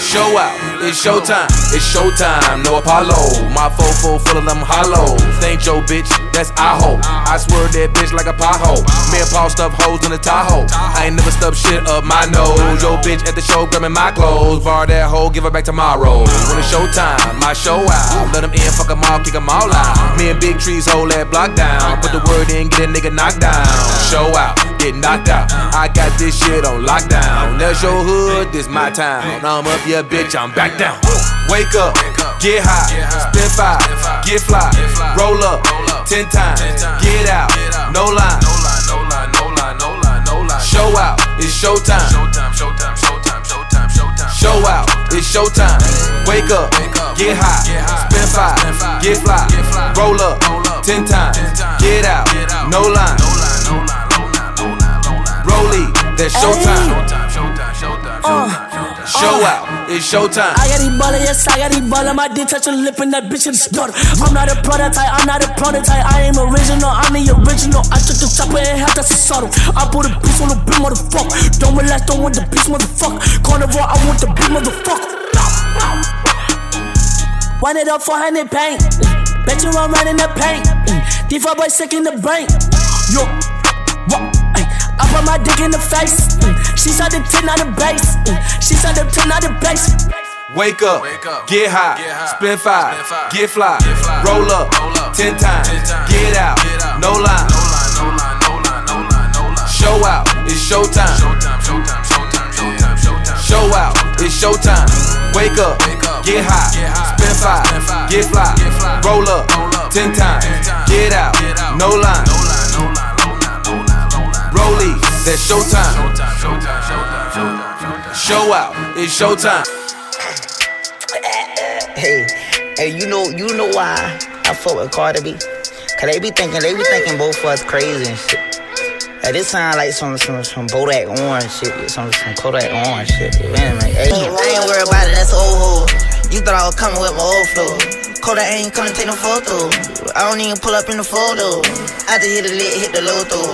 Show 0.00 0.36
out, 0.36 0.71
it's 0.82 0.98
showtime, 0.98 1.46
it's 1.70 1.86
showtime, 1.86 2.64
no 2.64 2.78
Apollo. 2.78 3.46
My 3.54 3.70
fofo 3.70 4.18
full 4.18 4.38
of 4.38 4.44
them 4.44 4.58
hollow. 4.58 5.14
Thank 5.38 5.64
your 5.64 5.82
bitch, 5.86 6.10
that's 6.32 6.50
I 6.58 6.74
Aho. 6.74 6.98
I 7.04 7.36
swear 7.38 7.68
that 7.68 7.92
bitch 7.94 8.12
like 8.12 8.26
a 8.26 8.34
pothole. 8.34 8.82
Me 9.12 9.20
and 9.20 9.30
Paul 9.30 9.50
stuff 9.50 9.76
hoes 9.78 10.02
in 10.04 10.10
the 10.10 10.18
Tahoe. 10.18 10.66
I 10.72 11.06
ain't 11.06 11.16
never 11.16 11.30
stuffed 11.30 11.58
shit 11.58 11.86
up 11.86 12.02
my 12.04 12.24
nose. 12.32 12.82
Yo 12.82 12.96
bitch 13.04 13.22
at 13.28 13.34
the 13.34 13.44
show 13.44 13.66
grabbing 13.66 13.92
my 13.92 14.10
clothes. 14.10 14.64
Bar 14.64 14.86
that 14.86 15.10
hoe, 15.10 15.30
give 15.30 15.44
her 15.44 15.50
back 15.50 15.64
tomorrow. 15.64 16.24
When 16.24 16.56
it's 16.58 16.72
showtime, 16.72 17.38
my 17.38 17.52
show 17.52 17.78
out. 17.78 18.32
Let 18.32 18.42
them 18.42 18.52
in, 18.52 18.70
fuck 18.72 18.88
them 18.88 19.04
all, 19.06 19.20
kick 19.20 19.36
them 19.36 19.48
all 19.48 19.70
out. 19.70 20.18
Me 20.18 20.30
and 20.30 20.40
Big 20.40 20.58
Trees 20.58 20.88
hold 20.88 21.12
that 21.12 21.30
block 21.30 21.54
down. 21.54 22.00
Put 22.02 22.10
the 22.10 22.22
word 22.26 22.50
in, 22.50 22.68
get 22.68 22.88
a 22.88 22.90
nigga 22.90 23.12
knocked 23.12 23.44
down. 23.44 23.68
Show 24.08 24.32
out, 24.34 24.56
get 24.80 24.96
knocked 24.96 25.28
out. 25.28 25.52
I 25.76 25.92
got 25.92 26.16
this 26.18 26.34
shit 26.34 26.64
on 26.64 26.82
lockdown. 26.88 27.58
That's 27.58 27.82
your 27.82 28.02
hood, 28.02 28.50
this 28.52 28.68
my 28.68 28.90
town. 28.90 29.44
I'm 29.44 29.66
up, 29.68 29.82
yeah, 29.86 30.02
bitch, 30.02 30.34
I'm 30.34 30.50
back 30.56 30.71
down. 30.78 30.98
Wake 31.48 31.74
up, 31.74 31.94
get 32.40 32.62
high, 32.64 32.88
spin 33.28 33.50
five, 33.50 33.80
get 34.24 34.40
fly, 34.40 34.70
roll 35.18 35.42
up, 35.42 35.64
ten 36.06 36.28
times, 36.28 36.60
get 37.02 37.28
out, 37.28 37.50
no 37.92 38.06
line. 38.06 38.40
No 38.88 38.96
line 39.08 39.32
no 39.32 39.48
line 39.48 39.76
no 39.78 39.88
line 40.00 40.24
no 40.24 40.40
line 40.40 40.60
show 40.64 40.96
out, 40.96 41.18
it's 41.38 41.52
showtime. 41.52 42.08
Show 44.32 44.66
out, 44.66 44.88
it's 45.12 45.28
showtime. 45.28 45.78
Wake 46.26 46.50
up, 46.50 46.70
get 47.16 47.36
high, 47.36 47.62
spin 48.08 48.26
five, 48.28 49.02
get 49.02 49.18
fly, 49.18 49.46
roll 49.96 50.20
up, 50.20 50.40
ten 50.84 51.04
times, 51.04 51.36
get 51.80 52.04
out, 52.04 52.26
no 52.70 52.82
line. 52.82 53.18
Rollie, 55.44 55.92
that's 56.16 56.34
showtime. 56.34 56.92
Uh. 58.24 58.61
Show 59.12 59.28
oh. 59.28 59.44
out, 59.44 59.92
it's 59.92 60.08
showtime. 60.08 60.56
I 60.56 60.72
got 60.72 60.80
baller, 60.96 61.20
yes, 61.20 61.44
I 61.44 61.60
got 61.60 61.76
baller. 61.84 62.16
My 62.16 62.32
dick 62.32 62.48
touch 62.48 62.64
a 62.66 62.72
lip 62.72 62.96
and 62.96 63.12
that 63.12 63.28
bitch 63.28 63.44
is 63.44 63.60
stutter. 63.60 63.92
I'm 64.24 64.32
not 64.32 64.48
a 64.48 64.56
prototype, 64.64 65.12
I'm 65.12 65.28
not 65.28 65.44
a 65.44 65.52
prototype. 65.52 66.00
I 66.08 66.32
am 66.32 66.40
original, 66.40 66.88
I'm 66.88 67.12
the 67.12 67.28
original. 67.44 67.84
I 67.92 68.00
took 68.00 68.16
the 68.16 68.24
chopper 68.24 68.56
and 68.56 68.80
half 68.80 68.96
that's 68.96 69.12
a 69.12 69.18
subtle. 69.20 69.52
I 69.76 69.84
put 69.92 70.08
a 70.08 70.16
piece 70.16 70.40
on 70.40 70.48
the 70.48 70.56
beat, 70.64 70.80
motherfucker. 70.80 71.28
Don't 71.60 71.76
relax, 71.76 72.08
don't 72.08 72.24
want 72.24 72.40
the 72.40 72.48
beast, 72.48 72.72
motherfucker. 72.72 73.20
Carnivore, 73.44 73.84
I 73.84 74.00
want 74.08 74.16
the 74.16 74.32
beat, 74.32 74.48
motherfucker. 74.48 75.12
Wind 77.60 77.78
it 77.84 77.88
up 77.92 78.00
400 78.00 78.48
paint. 78.48 78.80
Bet 79.44 79.60
you 79.60 79.76
I'm 79.76 79.92
running 79.92 80.16
the 80.16 80.32
paint. 80.40 80.64
D4 81.28 81.52
boy 81.52 81.68
sick 81.68 81.92
in 81.92 82.02
the 82.02 82.16
brain. 82.16 82.48
Yo, 83.12 83.28
what? 84.08 84.41
I 84.98 85.08
put 85.12 85.24
my 85.24 85.38
dick 85.38 85.60
in 85.60 85.70
the 85.70 85.78
face. 85.78 86.36
Mm. 86.42 86.54
She 86.76 86.90
saw 86.90 87.08
the 87.08 87.20
10 87.20 87.48
out 87.48 87.60
of 87.60 87.76
base. 87.76 88.16
Mm. 88.26 88.38
She 88.60 88.74
saw 88.74 88.92
the 88.92 89.04
10 89.08 89.32
out 89.32 89.44
of 89.44 89.60
base. 89.60 90.12
Wake 90.54 90.82
up, 90.82 91.02
get 91.46 91.70
high, 91.70 91.96
spin 92.26 92.58
five, 92.58 93.00
get 93.32 93.48
fly, 93.48 93.78
roll 94.22 94.44
up, 94.52 94.68
ten 95.16 95.32
times, 95.38 95.66
get 96.12 96.36
out, 96.36 96.60
no 97.00 97.16
line. 97.16 97.48
Show 99.72 100.04
out, 100.04 100.28
it's 100.44 100.60
showtime. 100.60 101.16
Show 103.40 103.64
out, 103.72 103.96
it's 104.20 104.36
showtime. 104.36 104.84
Wake 105.34 105.56
up, 105.56 105.78
get 106.22 106.44
high, 106.44 106.68
spin 107.16 107.34
five, 107.40 108.10
get 108.10 108.26
fly, 108.26 109.00
roll 109.06 109.26
up, 109.30 109.48
ten 109.90 110.12
times, 110.12 110.44
get 110.86 111.14
out, 111.14 111.32
no 111.78 111.88
line. 111.88 112.51
Rollie, 114.52 114.94
that's 115.24 115.48
showtime. 115.48 115.96
Show 118.14 118.52
out, 118.52 118.74
it's 118.96 119.18
showtime. 119.18 119.66
Hey, 121.96 122.26
hey, 122.76 122.88
you 122.88 123.06
know, 123.06 123.24
you 123.24 123.46
know 123.56 123.68
why 123.68 124.18
I 124.44 124.54
fuck 124.54 124.76
with 124.76 124.90
Cardi 124.90 125.22
B? 125.22 125.32
Cause 125.32 126.10
they 126.10 126.18
be 126.18 126.30
thinking, 126.30 126.60
they 126.60 126.74
be 126.74 126.82
thinking 126.84 127.16
both 127.16 127.38
of 127.38 127.44
us 127.46 127.62
crazy 127.62 128.10
and 128.10 128.18
shit. 128.18 128.40
Like 129.22 129.34
this 129.34 129.48
sound 129.48 129.76
like 129.76 129.92
some 129.92 130.18
some 130.18 130.42
some 130.42 130.66
Bodak 130.66 131.06
orange 131.06 131.50
shit, 131.52 131.88
some 131.88 132.12
some 132.12 132.34
Kodak 132.34 132.68
orange 132.88 133.08
shit. 133.08 133.40
Man, 133.40 133.78
man, 133.78 133.92
hey, 133.92 134.10
I 134.10 134.16
ain't 134.18 134.32
worried 134.32 134.88
about 134.88 135.06
it. 135.06 135.14
That's 135.14 135.32
old 135.32 135.86
hoe. 135.86 135.86
You 136.30 136.40
thought 136.40 136.54
I 136.58 136.66
was 136.66 136.74
coming 136.74 137.00
with 137.00 137.14
my 137.14 137.22
old 137.22 137.48
flow. 137.54 138.01
Kodak 138.22 138.46
ain't 138.54 138.72
come 138.72 138.86
to 138.86 138.94
take 138.94 139.10
no 139.10 139.18
photo. 139.18 139.66
I 140.14 140.30
don't 140.30 140.38
even 140.38 140.54
pull 140.62 140.78
up 140.78 140.88
in 140.88 140.96
the 140.96 141.02
photo. 141.02 141.58
After 142.06 142.30
hit 142.30 142.46
the 142.46 142.54
lit, 142.54 142.78
hit 142.78 142.94
the 142.94 143.02
though. 143.02 143.50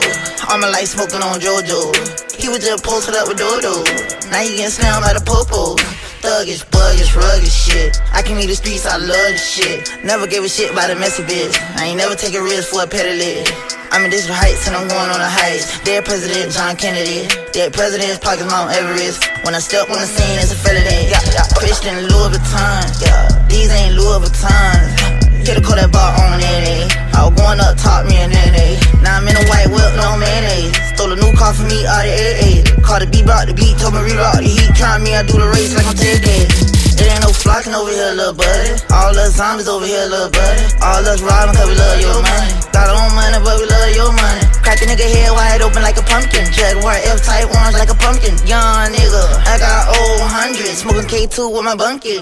All 0.52 0.61
my 0.61 0.68
life 0.68 0.92
smoking 0.92 1.24
on 1.24 1.40
JoJo. 1.40 2.37
He 2.37 2.52
was 2.52 2.61
just 2.61 2.85
posted 2.85 3.16
up 3.16 3.28
with 3.28 3.40
Dodo. 3.40 3.81
Now 4.28 4.44
he 4.44 4.61
getting 4.61 4.68
slammed 4.68 5.09
by 5.09 5.16
the 5.16 5.24
popo. 5.24 5.81
Thuggish, 6.20 6.68
buggish, 6.68 7.16
rugged 7.16 7.48
shit. 7.48 7.96
I 8.12 8.20
can 8.20 8.37
leave 8.37 8.52
the 8.52 8.57
streets, 8.57 8.85
I 8.85 8.98
love 8.98 9.33
this 9.33 9.40
shit. 9.40 10.04
Never 10.04 10.26
gave 10.26 10.44
a 10.44 10.48
shit 10.48 10.70
about 10.70 10.90
a 10.90 10.96
messy 10.96 11.22
bitch. 11.22 11.57
I 11.81 11.87
ain't 11.87 11.96
never 11.96 12.14
take 12.14 12.35
a 12.35 12.42
risk 12.42 12.68
for 12.68 12.83
a 12.83 12.87
petty 12.87 13.16
lit. 13.16 13.78
I'm 13.90 14.05
in 14.05 14.11
digital 14.11 14.37
heights 14.37 14.68
and 14.68 14.77
I'm 14.77 14.87
going 14.87 15.09
on 15.09 15.20
the 15.20 15.29
heights. 15.29 15.81
Dead 15.81 16.05
President 16.05 16.53
John 16.53 16.77
Kennedy. 16.77 17.24
Dead 17.53 17.72
President's 17.72 18.20
pockets 18.20 18.44
Mount 18.51 18.70
Everest. 18.77 19.24
When 19.44 19.55
I 19.57 19.61
step 19.61 19.88
on 19.88 19.96
the 19.96 20.09
scene, 20.09 20.37
it's 20.37 20.53
a 20.53 20.59
felony. 20.61 21.09
Yeah. 21.09 21.24
Christian 21.57 21.96
Louis 22.07 22.37
Vuitton. 22.37 22.85
Yeah, 23.01 23.27
these 23.48 23.72
ain't 23.72 23.96
Louis 23.96 24.20
Vuittons. 24.20 24.92
Hit 25.40 25.57
a 25.57 25.62
call 25.64 25.81
that 25.81 25.88
bar 25.88 26.12
on 26.20 26.37
NA. 26.37 26.85
I 27.16 27.24
was 27.24 27.33
going 27.40 27.61
up 27.64 27.81
top, 27.81 28.05
me 28.05 28.20
and 28.20 28.33
NA. 28.33 28.77
Now 29.01 29.16
I'm 29.16 29.27
in 29.27 29.35
a 29.35 29.44
white 29.48 29.72
whip, 29.72 29.90
no 29.96 30.20
mayonnaise. 30.20 30.77
Stole 30.92 31.12
a 31.12 31.16
new 31.16 31.33
car 31.33 31.57
for 31.57 31.64
me 31.64 31.88
out 31.88 32.05
of 32.05 32.12
AA. 32.12 32.68
Called 32.85 33.03
the 33.03 33.09
B 33.09 33.24
brought 33.24 33.48
the 33.48 33.55
beat, 33.57 33.81
told 33.81 33.96
me 33.96 34.05
reroute 34.05 34.44
the 34.44 34.53
heat. 34.53 34.68
Trying 34.77 35.03
me, 35.03 35.16
I 35.16 35.24
do 35.24 35.40
the 35.40 35.48
race 35.48 35.72
like 35.72 35.88
I'm 35.88 35.96
taking. 35.96 36.88
Ain't 37.09 37.25
no 37.25 37.33
flocking 37.33 37.73
over 37.73 37.90
here, 37.90 38.12
little 38.12 38.35
buddy. 38.37 38.77
All 38.92 39.16
us 39.16 39.37
zombies 39.40 39.68
over 39.68 39.87
here, 39.87 40.05
little 40.07 40.29
buddy. 40.29 40.64
All 40.85 41.01
us 41.09 41.25
robbing 41.25 41.57
cause 41.57 41.68
we 41.68 41.75
love 41.75 42.01
your 42.01 42.21
money. 42.21 42.53
Got 42.68 42.92
our 42.92 43.01
own 43.01 43.12
money, 43.16 43.38
but 43.40 43.57
we 43.57 43.64
love 43.64 43.90
your 43.97 44.12
money. 44.12 44.44
Crack 44.61 44.83
a 44.83 44.85
nigga 44.85 45.09
head 45.09 45.33
wide 45.33 45.62
open 45.64 45.81
like 45.81 45.97
a 45.97 46.05
pumpkin. 46.05 46.44
Jaguar 46.53 47.01
F 47.09 47.25
type 47.25 47.49
orange 47.49 47.81
like 47.81 47.88
a 47.88 47.97
pumpkin. 47.97 48.37
Young 48.44 48.92
nigga, 48.92 49.25
I 49.49 49.57
got 49.57 49.88
old 49.97 50.21
hundred. 50.29 50.77
Smoking 50.77 51.09
K2 51.09 51.49
with 51.49 51.64
my 51.64 51.75
bunkie. 51.75 52.21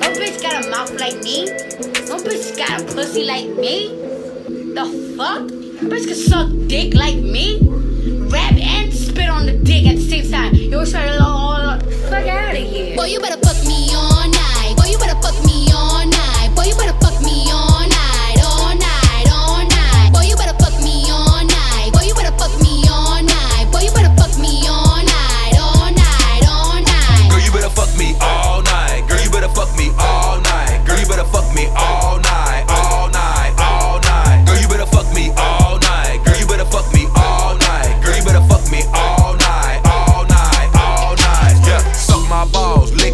No 0.00 0.08
bitch 0.16 0.40
got 0.40 0.64
a 0.64 0.70
mouth 0.70 0.96
like 0.98 1.20
me. 1.20 1.44
No 2.08 2.16
bitch 2.24 2.56
got 2.56 2.80
a 2.80 2.84
pussy 2.94 3.24
like 3.24 3.48
me. 3.48 4.11
The 4.74 4.86
fuck? 5.18 5.42
Bitch 5.84 6.06
can 6.06 6.14
suck 6.14 6.48
dick 6.66 6.94
like 6.94 7.16
me. 7.16 7.58
Rap 8.32 8.54
and 8.56 8.90
spit 8.90 9.28
on 9.28 9.44
the 9.44 9.52
dick 9.52 9.84
at 9.86 9.96
the 9.96 10.00
same 10.00 10.30
time. 10.30 10.54
You 10.54 10.72
always 10.72 10.90
try 10.92 11.04
to 11.04 11.22
all 11.22 11.78
fuck 12.08 12.26
out 12.26 12.56
of 12.56 12.62
here. 12.62 12.96
Boy, 12.96 13.04
you 13.12 13.20
better 13.20 13.36
fuck 13.44 13.60
me 13.66 13.92
all 13.92 14.24
night. 14.32 14.72
Boy, 14.80 14.88
you 14.88 14.96
better 14.96 15.20
fuck 15.20 15.36
me 15.44 15.68
all 15.76 16.06
night. 16.08 16.56
Boy, 16.56 16.64
you 16.72 16.76
better 16.80 16.96
fuck 17.04 17.20
me 17.20 17.52
all 17.52 17.84
night, 17.84 18.40
all 18.40 18.72
night, 18.72 19.28
all 19.28 19.60
night. 19.60 20.08
Boy, 20.08 20.24
you 20.24 20.36
better 20.40 20.56
fuck 20.56 20.72
me 20.80 21.04
all 21.12 21.44
night. 21.44 21.92
Boy, 21.92 22.08
you 22.08 22.14
better 22.16 22.32
fuck 22.40 22.56
me 22.64 22.80
all 22.88 23.20
night. 23.20 23.68
Boy, 23.68 23.84
you 23.84 23.92
better 23.92 24.14
fuck 24.16 24.32
me 24.40 24.64
all 24.72 25.04
night, 25.04 25.52
all 25.60 25.92
night, 25.92 26.44
all 26.48 26.80
night. 26.80 27.28
Girl, 27.28 27.44
you 27.44 27.52
better 27.52 27.68
fuck 27.76 27.92
me 28.00 28.16
all 28.24 28.64
night. 28.64 29.04
Girl, 29.04 29.20
you 29.20 29.28
better 29.28 29.52
fuck 29.52 29.68
me 29.76 29.92
all 30.00 30.40
night. 30.40 30.80
Girl, 30.88 30.96
you 30.96 31.04
better 31.04 31.28
fuck 31.28 31.44
me 31.52 31.68
all 31.76 32.16
night, 32.24 32.31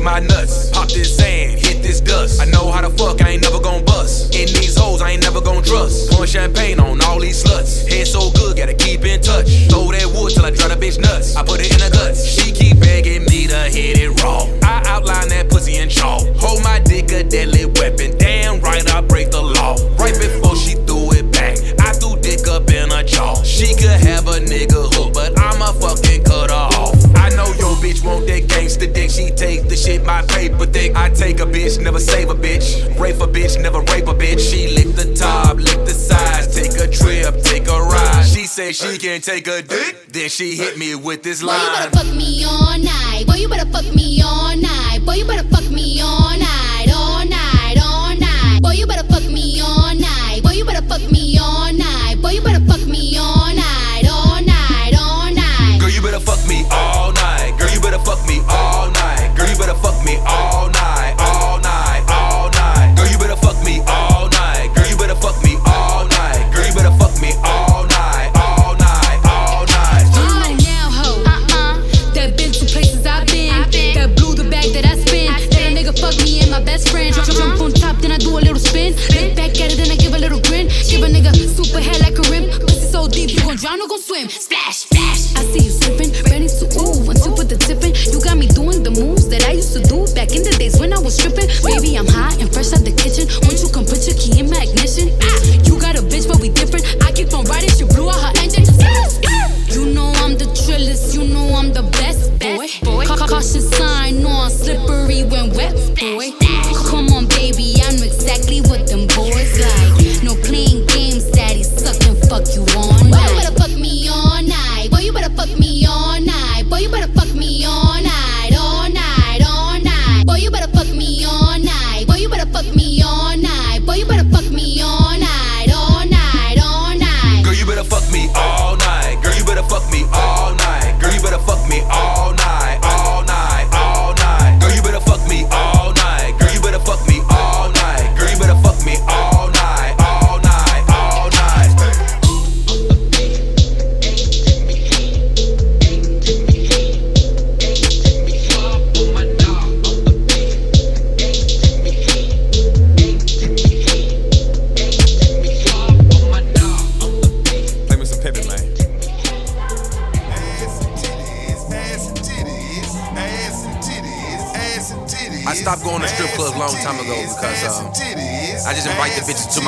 my 0.03 0.21
nuts, 0.21 0.38
take 31.39 31.47
a 31.47 31.51
bitch, 31.51 31.83
never 31.83 32.01
save 32.01 32.31
a 32.31 32.35
bitch. 32.35 32.99
Rape 32.99 33.21
a 33.21 33.27
bitch, 33.27 33.61
never 33.63 33.81
rape 33.81 34.09
a 34.09 34.15
bitch. 34.15 34.41
She 34.41 34.75
lick 34.75 34.95
the 34.97 35.15
top, 35.15 35.57
lick 35.57 35.85
the 35.85 35.93
sides. 35.93 36.55
Take 36.55 36.75
a 36.81 36.91
trip, 36.91 37.43
take 37.43 37.69
a 37.69 37.81
ride. 37.81 38.25
She 38.25 38.47
say 38.47 38.73
she 38.73 38.99
can 38.99 39.21
take 39.21 39.47
a 39.47 39.63
dick, 39.63 40.07
then 40.09 40.29
she 40.29 40.57
hit 40.57 40.79
me 40.79 40.95
with 40.95 41.23
this 41.23 41.43
line. 41.43 41.59
Boy, 41.59 41.65
you 41.65 41.79
better 41.79 41.97
fuck 41.97 42.17
me 42.17 42.45
all 42.45 42.79
night. 42.79 43.25
Boy, 43.27 43.35
you 43.35 43.49
better 43.49 43.71
fuck 43.71 43.95
me 43.95 44.21
all 44.25 44.57
night. 44.57 44.99
Boy, 45.05 45.15
you 45.15 45.27
better 45.27 45.49
fuck 45.49 45.71
me 45.71 46.01
all 46.03 46.37
night, 46.39 46.89
all 46.93 47.25
night, 47.25 47.77
all 47.83 48.17
night. 48.17 48.61
Boy, 48.63 48.73
you 48.73 48.87
better 48.87 49.07
fuck 49.07 49.25
me 49.31 49.61
all 49.61 49.95
night. 49.95 50.41
Boy, 50.43 50.53
you 50.53 50.65
better 50.65 50.87
fuck 50.87 51.11
me 51.11 51.39
all 51.39 51.73
night. 51.73 52.17
Boy, 52.21 52.31
you 52.31 52.43
better 52.43 52.65
fuck 52.67 52.85
me 52.87 53.17
all 53.17 53.55
night, 53.55 54.03
all 54.11 54.43
night, 54.43 54.93
all 54.99 55.31
night. 55.33 55.79
Girl, 55.81 55.91
you 55.91 56.03
better 56.03 56.21
fuck 56.21 56.41
me 56.49 56.65
all 56.71 57.13
night. 57.13 57.55
Girl, 57.59 57.71
you 57.71 57.81
better 57.81 58.01
fuck 58.01 58.27
me 58.27 58.41
all 58.41 58.47
night. 58.49 58.68
Caution 103.29 103.61
sign 103.61 104.25
on, 104.25 104.51
slippery 104.51 105.23
when 105.23 105.53
wet, 105.53 105.75
boy. 106.01 106.31
Come 106.89 107.13
on, 107.13 107.27
baby, 107.27 107.75
I 107.85 107.93
know 107.93 108.05
exactly 108.05 108.63
what 108.63 108.87
them 108.87 109.07
boys 109.09 109.61
like. 109.61 110.23
No 110.25 110.35
playing 110.49 110.87
games, 110.87 111.25
daddy, 111.31 111.63
suck 111.63 112.03
and 112.07 112.17
fuck 112.31 112.47
you 112.55 112.65
all 112.75 112.98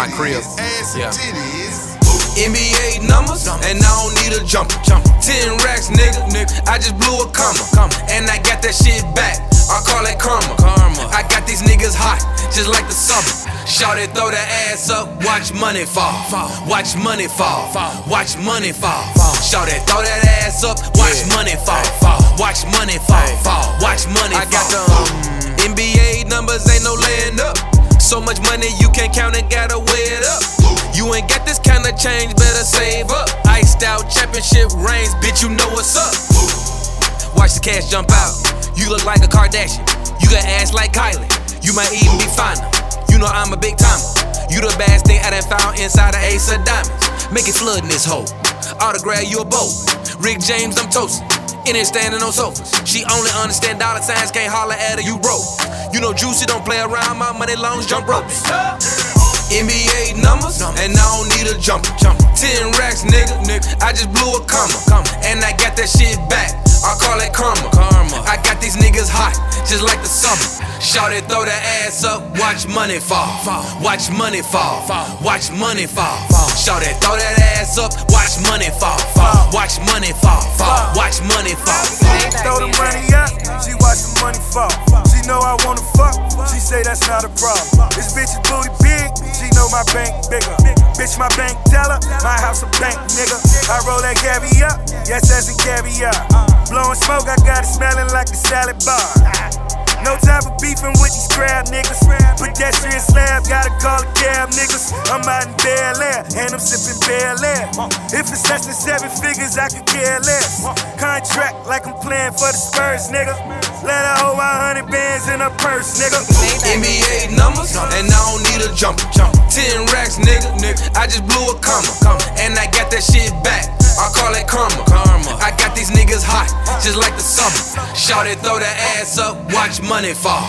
my 0.00 0.08
crib. 0.16 0.40
Ass 0.56 0.96
Yeah. 0.96 1.12
NBA 2.40 3.04
numbers, 3.04 3.44
and 3.44 3.76
I 3.84 3.90
don't 4.00 4.14
need 4.24 4.32
a 4.32 4.40
jumper. 4.48 4.80
Ten 5.20 5.52
racks, 5.60 5.92
nigga, 5.92 6.24
nigga. 6.32 6.56
I 6.64 6.78
just 6.80 6.96
blew 6.96 7.20
a 7.20 7.28
comma, 7.36 7.60
and 8.08 8.24
I 8.30 8.40
got 8.40 8.62
that 8.64 8.72
shit 8.72 9.04
back. 9.12 9.36
I 9.68 9.84
call 9.84 10.06
it 10.08 10.16
karma. 10.18 10.56
Karma. 10.56 11.04
I 11.12 11.20
got 11.28 11.46
these 11.46 11.60
niggas 11.60 11.92
hot, 11.92 12.16
just 12.48 12.68
like 12.72 12.86
the 12.88 12.96
summer. 12.96 13.28
Shout 13.68 13.98
it, 13.98 14.08
throw 14.16 14.30
that 14.30 14.48
ass 14.72 14.88
up, 14.88 15.20
watch 15.22 15.52
money 15.52 15.84
fall. 15.84 16.16
Watch 16.64 16.96
money 16.96 17.28
fall. 17.28 17.68
Watch 18.08 18.38
money 18.40 18.72
fall. 18.72 19.04
Shout 19.44 19.68
it, 19.68 19.84
throw 19.84 20.00
that 20.00 20.24
ass 20.40 20.64
up, 20.64 20.80
watch 20.96 21.28
money 21.28 21.60
fall. 21.60 21.84
Watch 22.40 22.64
money 22.72 22.96
fall. 23.04 23.28
Watch 23.84 24.08
money 24.08 24.32
fall. 24.32 24.40
I 24.40 24.48
got 24.48 24.64
the 24.72 24.80
um, 24.80 25.76
NBA 25.76 26.30
numbers, 26.30 26.64
ain't 26.72 26.84
no 26.88 26.94
laying 26.96 27.36
up. 27.36 27.69
So 28.00 28.18
much 28.18 28.40
money 28.42 28.66
you 28.80 28.88
can't 28.90 29.14
count 29.14 29.36
it, 29.36 29.46
gotta 29.52 29.78
weigh 29.78 30.08
it 30.10 30.24
up. 30.24 30.42
You 30.96 31.06
ain't 31.14 31.28
got 31.28 31.46
this 31.46 31.60
kind 31.60 31.86
of 31.86 31.94
change, 31.94 32.34
better 32.34 32.64
save 32.64 33.06
up. 33.12 33.28
Iced 33.46 33.84
out 33.84 34.10
championship 34.10 34.72
rings, 34.74 35.14
bitch, 35.22 35.44
you 35.44 35.52
know 35.52 35.68
what's 35.70 35.94
up. 35.94 36.10
Watch 37.36 37.54
the 37.54 37.62
cash 37.62 37.86
jump 37.86 38.10
out. 38.10 38.34
You 38.74 38.90
look 38.90 39.04
like 39.04 39.22
a 39.22 39.30
Kardashian. 39.30 39.84
You 40.18 40.26
got 40.32 40.42
ass 40.58 40.74
like 40.74 40.90
Kylie. 40.90 41.28
You 41.62 41.76
might 41.76 41.92
even 41.92 42.18
be 42.18 42.26
finer. 42.34 42.66
You 43.12 43.22
know 43.22 43.30
I'm 43.30 43.52
a 43.52 43.60
big 43.60 43.76
timer. 43.76 44.02
You 44.50 44.58
the 44.58 44.74
baddest 44.74 45.06
thing 45.06 45.20
I 45.22 45.30
done 45.30 45.46
found 45.46 45.78
inside 45.78 46.16
an 46.16 46.24
ace 46.24 46.50
of 46.50 46.64
diamonds. 46.64 47.30
Make 47.30 47.46
it 47.46 47.54
flood 47.54 47.84
in 47.84 47.88
this 47.88 48.02
hole. 48.02 48.26
Autograph 48.82 49.30
you 49.30 49.38
a 49.38 49.46
boat. 49.46 49.70
Rick 50.18 50.40
James, 50.40 50.74
I'm 50.82 50.90
toasting. 50.90 51.28
In 51.68 51.76
it 51.76 51.86
standing 51.86 52.24
on 52.24 52.32
sofas. 52.32 52.74
She 52.88 53.04
only 53.12 53.30
understand 53.38 53.78
dollar 53.78 54.02
signs, 54.02 54.32
can't 54.32 54.50
holler 54.50 54.74
at 54.74 54.98
her, 54.98 55.04
you 55.04 55.20
broke. 55.20 55.44
You 55.92 56.00
know 56.00 56.12
Juicy 56.14 56.46
don't 56.46 56.64
play 56.64 56.78
around, 56.78 57.18
my 57.18 57.32
money 57.36 57.56
loans 57.56 57.84
jump 57.86 58.06
ropes. 58.06 58.42
NBA 59.50 60.22
numbers, 60.22 60.62
and 60.62 60.78
I 60.78 60.86
don't 60.94 61.28
need 61.34 61.50
a 61.50 61.58
jumper. 61.58 61.90
Ten 62.36 62.70
racks, 62.78 63.02
nigga, 63.02 63.42
nigga. 63.42 63.82
I 63.82 63.90
just 63.92 64.12
blew 64.12 64.30
a 64.36 64.40
comma, 64.46 65.02
and 65.24 65.42
I 65.42 65.50
got 65.58 65.76
that 65.76 65.88
shit 65.88 66.16
back. 66.30 66.69
I 66.80 66.96
call 66.96 67.20
it 67.20 67.32
karma. 67.32 67.68
Karma. 67.76 68.24
I 68.24 68.40
got 68.40 68.60
these 68.60 68.76
niggas 68.76 69.08
hot, 69.08 69.36
just 69.68 69.82
like 69.84 70.00
the 70.00 70.08
summer. 70.08 70.40
Shout 70.80 71.12
it, 71.12 71.28
throw 71.28 71.44
that 71.44 71.62
ass 71.84 72.04
up, 72.04 72.24
watch 72.40 72.64
money 72.64 72.98
fall. 72.98 73.28
Watch 73.84 74.08
money 74.08 74.40
fall. 74.40 74.80
Watch 75.20 75.52
money 75.52 75.84
fall. 75.84 76.16
Shout 76.56 76.80
it, 76.80 76.96
throw 77.04 77.20
that 77.20 77.36
ass 77.60 77.76
up, 77.76 77.92
watch 78.08 78.40
money 78.48 78.72
fall. 78.80 78.96
Watch 79.52 79.76
money 79.92 80.16
fall. 80.24 80.40
Watch 80.96 81.20
money 81.28 81.52
fall. 81.52 81.84
Throw 82.40 82.64
the 82.64 82.72
money 82.80 83.04
up, 83.12 83.28
she 83.60 83.76
watch 83.84 84.00
the 84.00 84.12
money 84.24 84.40
fall. 84.40 84.72
She 85.12 85.20
know 85.28 85.36
I 85.44 85.60
wanna 85.68 85.84
fuck, 85.92 86.16
she 86.48 86.56
say 86.56 86.80
that's 86.80 87.04
not 87.04 87.28
a 87.28 87.30
problem. 87.36 87.92
This 87.92 88.16
bitch 88.16 88.32
is 88.32 88.40
booty 88.48 88.72
big, 88.80 89.12
she 89.36 89.52
know 89.52 89.68
my 89.68 89.84
bank 89.92 90.16
bigger. 90.32 90.56
Bitch, 90.96 91.16
my 91.16 91.28
bank 91.36 91.56
teller, 91.68 92.00
my 92.24 92.36
house 92.40 92.64
a 92.64 92.68
bank, 92.80 92.96
nigga. 93.16 93.36
I 93.68 93.80
roll 93.84 94.00
that 94.00 94.16
caviar, 94.16 94.72
yes, 95.04 95.28
that's 95.28 95.52
a 95.52 95.56
caviar. 95.60 96.16
Blowing 96.70 96.94
smoke, 96.94 97.26
I 97.26 97.34
got 97.42 97.64
it 97.64 97.66
smelling 97.66 98.06
like 98.14 98.30
a 98.30 98.38
salad 98.38 98.78
bar. 98.86 99.02
No 100.06 100.16
time 100.22 100.40
for 100.42 100.54
beefing 100.62 100.94
with 101.02 101.10
these 101.10 101.26
crab 101.28 101.66
niggas. 101.66 101.98
Pedestrian 102.38 103.00
slab, 103.00 103.42
gotta 103.44 103.70
call 103.82 104.00
a 104.00 104.06
cab 104.14 104.50
niggas. 104.50 104.94
I'm 105.10 105.26
out 105.26 105.46
in 105.46 105.52
Bel 105.58 106.00
Air, 106.00 106.24
and 106.38 106.54
I'm 106.54 106.60
sipping 106.60 107.00
Belaire. 107.02 107.68
If 108.14 108.30
it's 108.30 108.48
less 108.48 108.64
than 108.66 108.74
seven 108.74 109.10
figures, 109.10 109.58
I 109.58 109.68
could 109.68 109.84
care 109.84 110.20
less. 110.20 110.62
Contract 110.96 111.66
like 111.66 111.86
I'm 111.86 111.98
playing 111.98 112.32
for 112.32 112.54
the 112.54 112.56
Spurs, 112.56 113.10
nigga. 113.10 113.59
Let 113.82 114.04
her 114.04 114.16
hold 114.24 114.36
my 114.36 114.44
hundred 114.44 114.90
bands 114.90 115.28
in 115.28 115.40
her 115.40 115.52
purse, 115.56 115.96
nigga. 115.96 116.20
NBA 116.68 117.36
numbers, 117.36 117.72
and 117.76 118.06
I 118.06 118.20
don't 118.28 118.42
need 118.52 118.60
a 118.60 118.70
jumper. 118.76 119.08
Ten 119.48 119.86
racks, 119.92 120.20
nigga, 120.20 120.52
nigga. 120.60 120.92
I 120.96 121.06
just 121.06 121.24
blew 121.26 121.48
a 121.48 121.56
comma, 121.64 121.88
and 122.38 122.58
I 122.58 122.66
got 122.68 122.90
that 122.92 123.02
shit 123.02 123.32
back. 123.42 123.72
I 123.96 124.08
call 124.12 124.34
it 124.34 124.46
karma. 124.46 124.84
Karma. 124.84 125.32
I 125.40 125.50
got 125.56 125.74
these 125.74 125.90
niggas 125.90 126.22
hot, 126.24 126.48
just 126.84 126.96
like 126.96 127.16
the 127.16 127.24
summer. 127.24 127.60
Shout 127.94 128.26
it, 128.26 128.38
throw 128.40 128.58
that 128.58 128.76
ass 129.00 129.18
up, 129.18 129.36
watch 129.52 129.80
money 129.82 130.12
fall. 130.12 130.44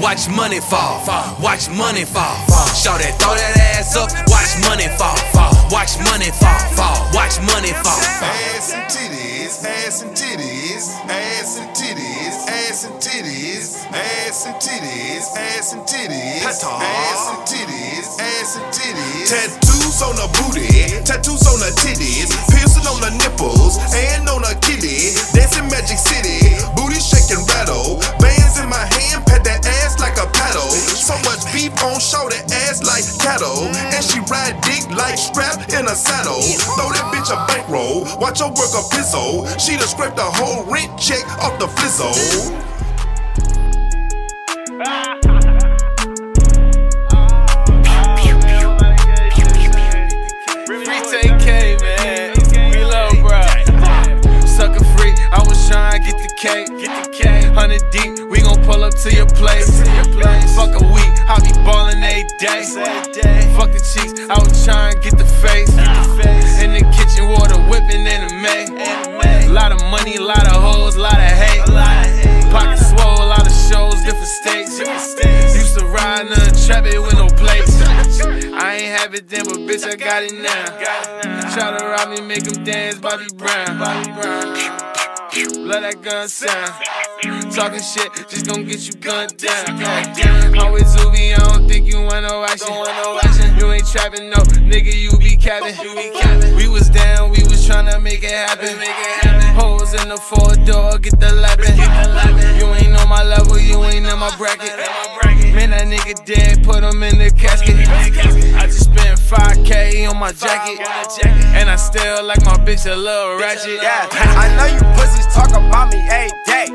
Watch 0.00 0.28
money 0.28 0.60
fall. 0.60 1.04
Watch 1.40 1.68
money 1.70 2.04
fall. 2.04 2.36
Shout 2.76 3.00
it, 3.00 3.14
throw 3.16 3.34
that 3.34 3.56
ass 3.76 3.96
up, 3.96 4.10
watch 4.28 4.52
money 4.68 4.88
fall. 4.96 5.53
Watch 5.70 5.98
money 5.98 6.30
fall. 6.30 6.58
Fall. 6.76 7.08
Watch 7.12 7.40
money 7.40 7.72
fall. 7.82 7.98
Ass 8.22 8.72
and 8.72 8.84
titties, 8.86 9.64
ass 9.64 10.02
and 10.02 10.12
titties, 10.12 10.88
ass 11.08 11.58
and 11.58 11.70
titties, 11.74 12.36
ass 12.48 12.84
and 12.84 12.94
titties, 13.00 13.84
ass 13.92 14.46
and 14.46 14.54
titties, 14.56 15.24
ass 15.36 15.72
and 15.72 15.82
titties, 15.82 16.44
ass 16.44 17.28
and 17.32 17.42
titties, 17.48 18.06
ass 18.20 18.56
and 18.56 18.66
titties. 18.72 19.28
Tattoos 19.28 20.02
on 20.02 20.16
the 20.16 20.28
booty, 20.38 21.02
tattoos 21.04 21.46
on 21.48 21.58
the 21.58 21.72
titties, 21.80 22.30
piercing 22.52 22.86
on 22.86 23.00
the 23.00 23.10
nipples 23.18 23.78
and 23.94 24.28
on 24.28 24.42
the 24.42 24.54
kitty. 24.60 25.16
Dancing 25.32 25.68
Magic 25.72 25.98
City, 25.98 26.54
booty 26.76 27.00
shaking 27.00 27.44
rattle, 27.50 27.98
bands 28.20 28.60
in 28.60 28.68
my 28.68 28.84
hand, 28.84 29.24
pat 29.26 29.42
that 29.44 29.64
ass 29.66 29.73
like 30.00 30.16
a 30.18 30.26
paddle. 30.32 30.70
So 30.70 31.14
much 31.24 31.44
beef 31.52 31.72
on 31.82 32.00
shoulder 32.00 32.40
ass 32.66 32.82
like 32.82 33.04
cattle. 33.20 33.68
And 33.70 34.04
she 34.04 34.20
ride 34.30 34.60
dick 34.62 34.88
like 34.96 35.18
strap 35.18 35.68
in 35.70 35.86
a 35.86 35.96
saddle. 35.96 36.42
Throw 36.76 36.90
that 36.92 37.10
bitch 37.12 37.30
a 37.30 37.38
bankroll, 37.46 38.04
watch 38.18 38.40
her 38.40 38.48
work 38.48 38.72
a 38.74 38.82
pizzo. 38.92 39.44
She 39.58 39.76
done 39.76 39.88
scraped 39.88 40.16
the 40.16 40.24
whole 40.24 40.64
rent 40.70 40.98
check 40.98 41.24
off 41.38 41.58
the 41.58 41.68
to 55.94 56.00
get 56.00 56.18
the 56.18 56.34
cake. 56.34 56.68
Get 56.80 56.90
the. 56.90 57.04
Hundred 57.54 57.82
deep, 57.92 58.33
pull 58.64 58.82
up 58.82 58.94
to 58.94 59.14
your 59.14 59.26
place. 59.26 59.70
Fuck 60.56 60.74
a 60.80 60.84
week, 60.92 61.14
I 61.28 61.38
be 61.40 61.52
ballin' 61.64 62.02
every 62.02 62.24
day. 62.40 62.64
Fuck 63.56 63.72
the 63.72 63.80
cheeks, 63.80 64.18
I 64.28 64.38
was 64.40 64.64
trying 64.64 64.94
to 64.94 65.00
get 65.00 65.16
the 65.18 65.24
face. 65.24 65.70
In 66.62 66.72
the 66.72 66.84
kitchen, 66.96 67.28
water 67.28 67.60
whipping 67.68 68.06
in 68.06 68.20
the 68.26 68.34
May. 68.40 68.64
Lot 69.48 69.72
of 69.72 69.80
money, 69.90 70.18
lot 70.18 70.46
of 70.46 70.60
hoes, 70.60 70.96
lot 70.96 71.14
of 71.14 71.20
hate. 71.20 71.62
Pocket 72.50 72.78
swole, 72.78 73.28
lot 73.28 73.46
of 73.46 73.52
shows, 73.68 73.94
different 74.02 74.26
states. 74.26 74.78
Used 75.54 75.78
to 75.78 75.86
ride 75.86 76.26
in 76.26 76.32
a 76.32 76.50
trap 76.66 76.86
it 76.86 77.00
with 77.00 77.14
no 77.14 77.28
plates. 77.28 77.80
I 78.54 78.76
ain't 78.80 78.98
have 78.98 79.14
it 79.14 79.28
then, 79.28 79.44
but 79.44 79.58
bitch, 79.68 79.84
I 79.84 79.96
got 79.96 80.22
it 80.22 80.32
now. 80.32 81.52
Try 81.52 81.78
to 81.78 81.84
rob 81.84 82.08
me, 82.10 82.26
make 82.26 82.46
him 82.46 82.64
dance, 82.64 82.98
Bobby 82.98 83.26
Brown. 83.36 83.78
Bobby 83.78 84.10
Brown. 84.12 84.93
Let 85.34 85.82
that 85.82 86.00
gun 86.00 86.28
sound. 86.28 86.70
Talking 87.50 87.82
shit, 87.82 88.06
just 88.30 88.46
gon' 88.46 88.64
get 88.66 88.86
you 88.86 88.94
gunned 89.02 89.36
down. 89.36 89.66
With 90.72 90.86
Zuby, 90.86 91.34
I 91.34 91.38
don't 91.50 91.66
think 91.66 91.90
you 91.90 91.98
want 92.02 92.22
no 92.22 92.44
action. 92.44 92.70
You 93.58 93.72
ain't 93.72 93.84
trapping, 93.84 94.30
no 94.30 94.38
nigga, 94.62 94.94
you 94.94 95.10
be 95.18 95.34
capping. 95.36 95.74
We 96.54 96.68
was 96.68 96.88
down, 96.88 97.30
we 97.30 97.42
was 97.50 97.66
tryna 97.66 98.00
make 98.00 98.22
it 98.22 98.30
happen. 98.30 98.78
Holes 99.58 99.92
in 99.94 100.08
the 100.08 100.18
four 100.18 100.54
door, 100.64 100.98
get 100.98 101.18
the 101.18 101.32
lapping. 101.34 101.82
You 102.54 102.70
ain't 102.70 102.94
on 102.96 103.08
my 103.08 103.24
level, 103.24 103.58
you 103.58 103.82
ain't 103.82 104.06
in 104.06 104.18
my 104.18 104.30
bracket. 104.38 104.70
Man, 105.50 105.70
that 105.70 105.88
nigga 105.90 106.14
dead, 106.24 106.62
put 106.62 106.84
him 106.84 107.02
in 107.02 107.18
the 107.18 107.30
casket. 107.34 107.74
I 108.54 108.66
just 108.66 108.84
spent 108.84 109.13
5K 109.24 110.08
on 110.10 110.18
my 110.18 110.32
jacket. 110.32 110.80
And 111.56 111.70
I 111.70 111.76
still 111.76 112.24
like 112.24 112.44
my 112.44 112.58
bitch 112.58 112.84
a 112.90 112.94
little 112.94 113.38
ratchet. 113.38 113.80
Yeah, 113.82 114.06
I 114.12 114.52
know 114.56 114.66
you 114.68 114.80
pussies 114.96 115.26
talk 115.32 115.50
about 115.50 115.92
me 115.92 116.00
every 116.10 116.30
day. 116.44 116.68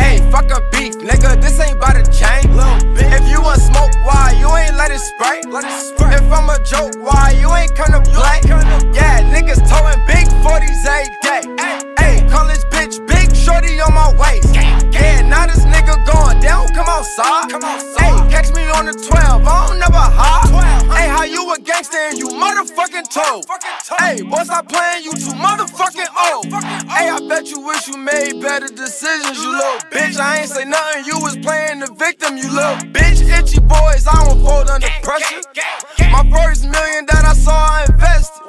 Hey, 0.00 0.18
fuck 0.30 0.50
a 0.50 0.60
beef, 0.72 0.96
nigga, 0.96 1.40
this 1.40 1.60
ain't 1.60 1.76
about 1.76 2.00
to 2.00 2.04
change. 2.10 2.48
If 2.96 3.28
you 3.28 3.42
want 3.42 3.60
smoke, 3.60 3.92
why 4.04 4.34
you 4.40 4.48
ain't 4.56 4.76
let 4.76 4.90
it 4.90 5.00
spray? 5.00 5.40
If 5.44 6.32
I'm 6.32 6.48
a 6.48 6.58
joke, 6.64 6.96
why 7.04 7.36
you 7.38 7.52
ain't 7.52 7.74
come 7.76 7.92
to 7.92 8.00
play? 8.10 8.40
Yeah, 8.96 9.20
niggas 9.28 9.60
towing 9.68 10.00
big 10.06 10.26
40s 10.40 10.84
every 10.88 11.12
day. 11.20 11.42
Hey, 12.00 12.26
call 12.30 12.46
this 12.46 12.64
bitch 12.72 12.96
big 13.06 13.36
shorty 13.36 13.78
on 13.80 13.92
my 13.92 14.08
waist. 14.16 14.54
Yeah, 14.54 15.20
now 15.28 15.46
this 15.46 15.64
nigga 15.68 16.00
going 16.06 16.40
down, 16.40 16.68
come 16.68 16.88
outside. 16.88 17.52
Hey, 18.00 18.16
catch 18.32 18.52
me 18.54 18.66
on 18.70 18.86
the 18.86 18.94
12, 18.94 19.46
I 19.46 19.66
don't 19.68 19.78
never 19.78 20.00
hide. 20.00 20.48
Hey, 20.90 21.08
how 21.08 21.24
you 21.24 21.52
a 21.52 21.58
gangster 21.80 21.98
and 21.98 22.18
you 22.18 22.28
motherfucking 22.28 23.08
toe. 23.08 23.40
Hey, 23.98 24.22
boy, 24.22 24.42
stop 24.44 24.68
playing, 24.68 25.04
you 25.04 25.12
too 25.12 25.32
motherfucking 25.32 26.08
old. 26.28 26.46
Hey, 26.90 27.08
I 27.08 27.18
bet 27.28 27.50
you 27.50 27.60
wish 27.60 27.88
you 27.88 27.96
made 27.96 28.40
better 28.40 28.68
decisions, 28.68 29.42
you 29.42 29.50
little 29.50 29.78
bitch. 29.90 30.18
I 30.18 30.40
ain't 30.40 30.50
say 30.50 30.64
nothing, 30.64 31.04
you 31.06 31.18
was 31.20 31.36
playing 31.38 31.80
the 31.80 31.92
victim, 31.94 32.36
you 32.36 32.50
little 32.52 32.76
bitch. 32.92 33.22
Itchy 33.22 33.60
boys, 33.60 34.06
I 34.06 34.24
don't 34.26 34.44
fold 34.44 34.68
under 34.68 34.88
pressure. 35.02 35.40
My 36.12 36.28
first 36.30 36.64
million 36.64 37.06
that 37.06 37.24
I 37.24 37.32
saw, 37.32 37.56
I 37.56 37.86
invested. 37.88 38.44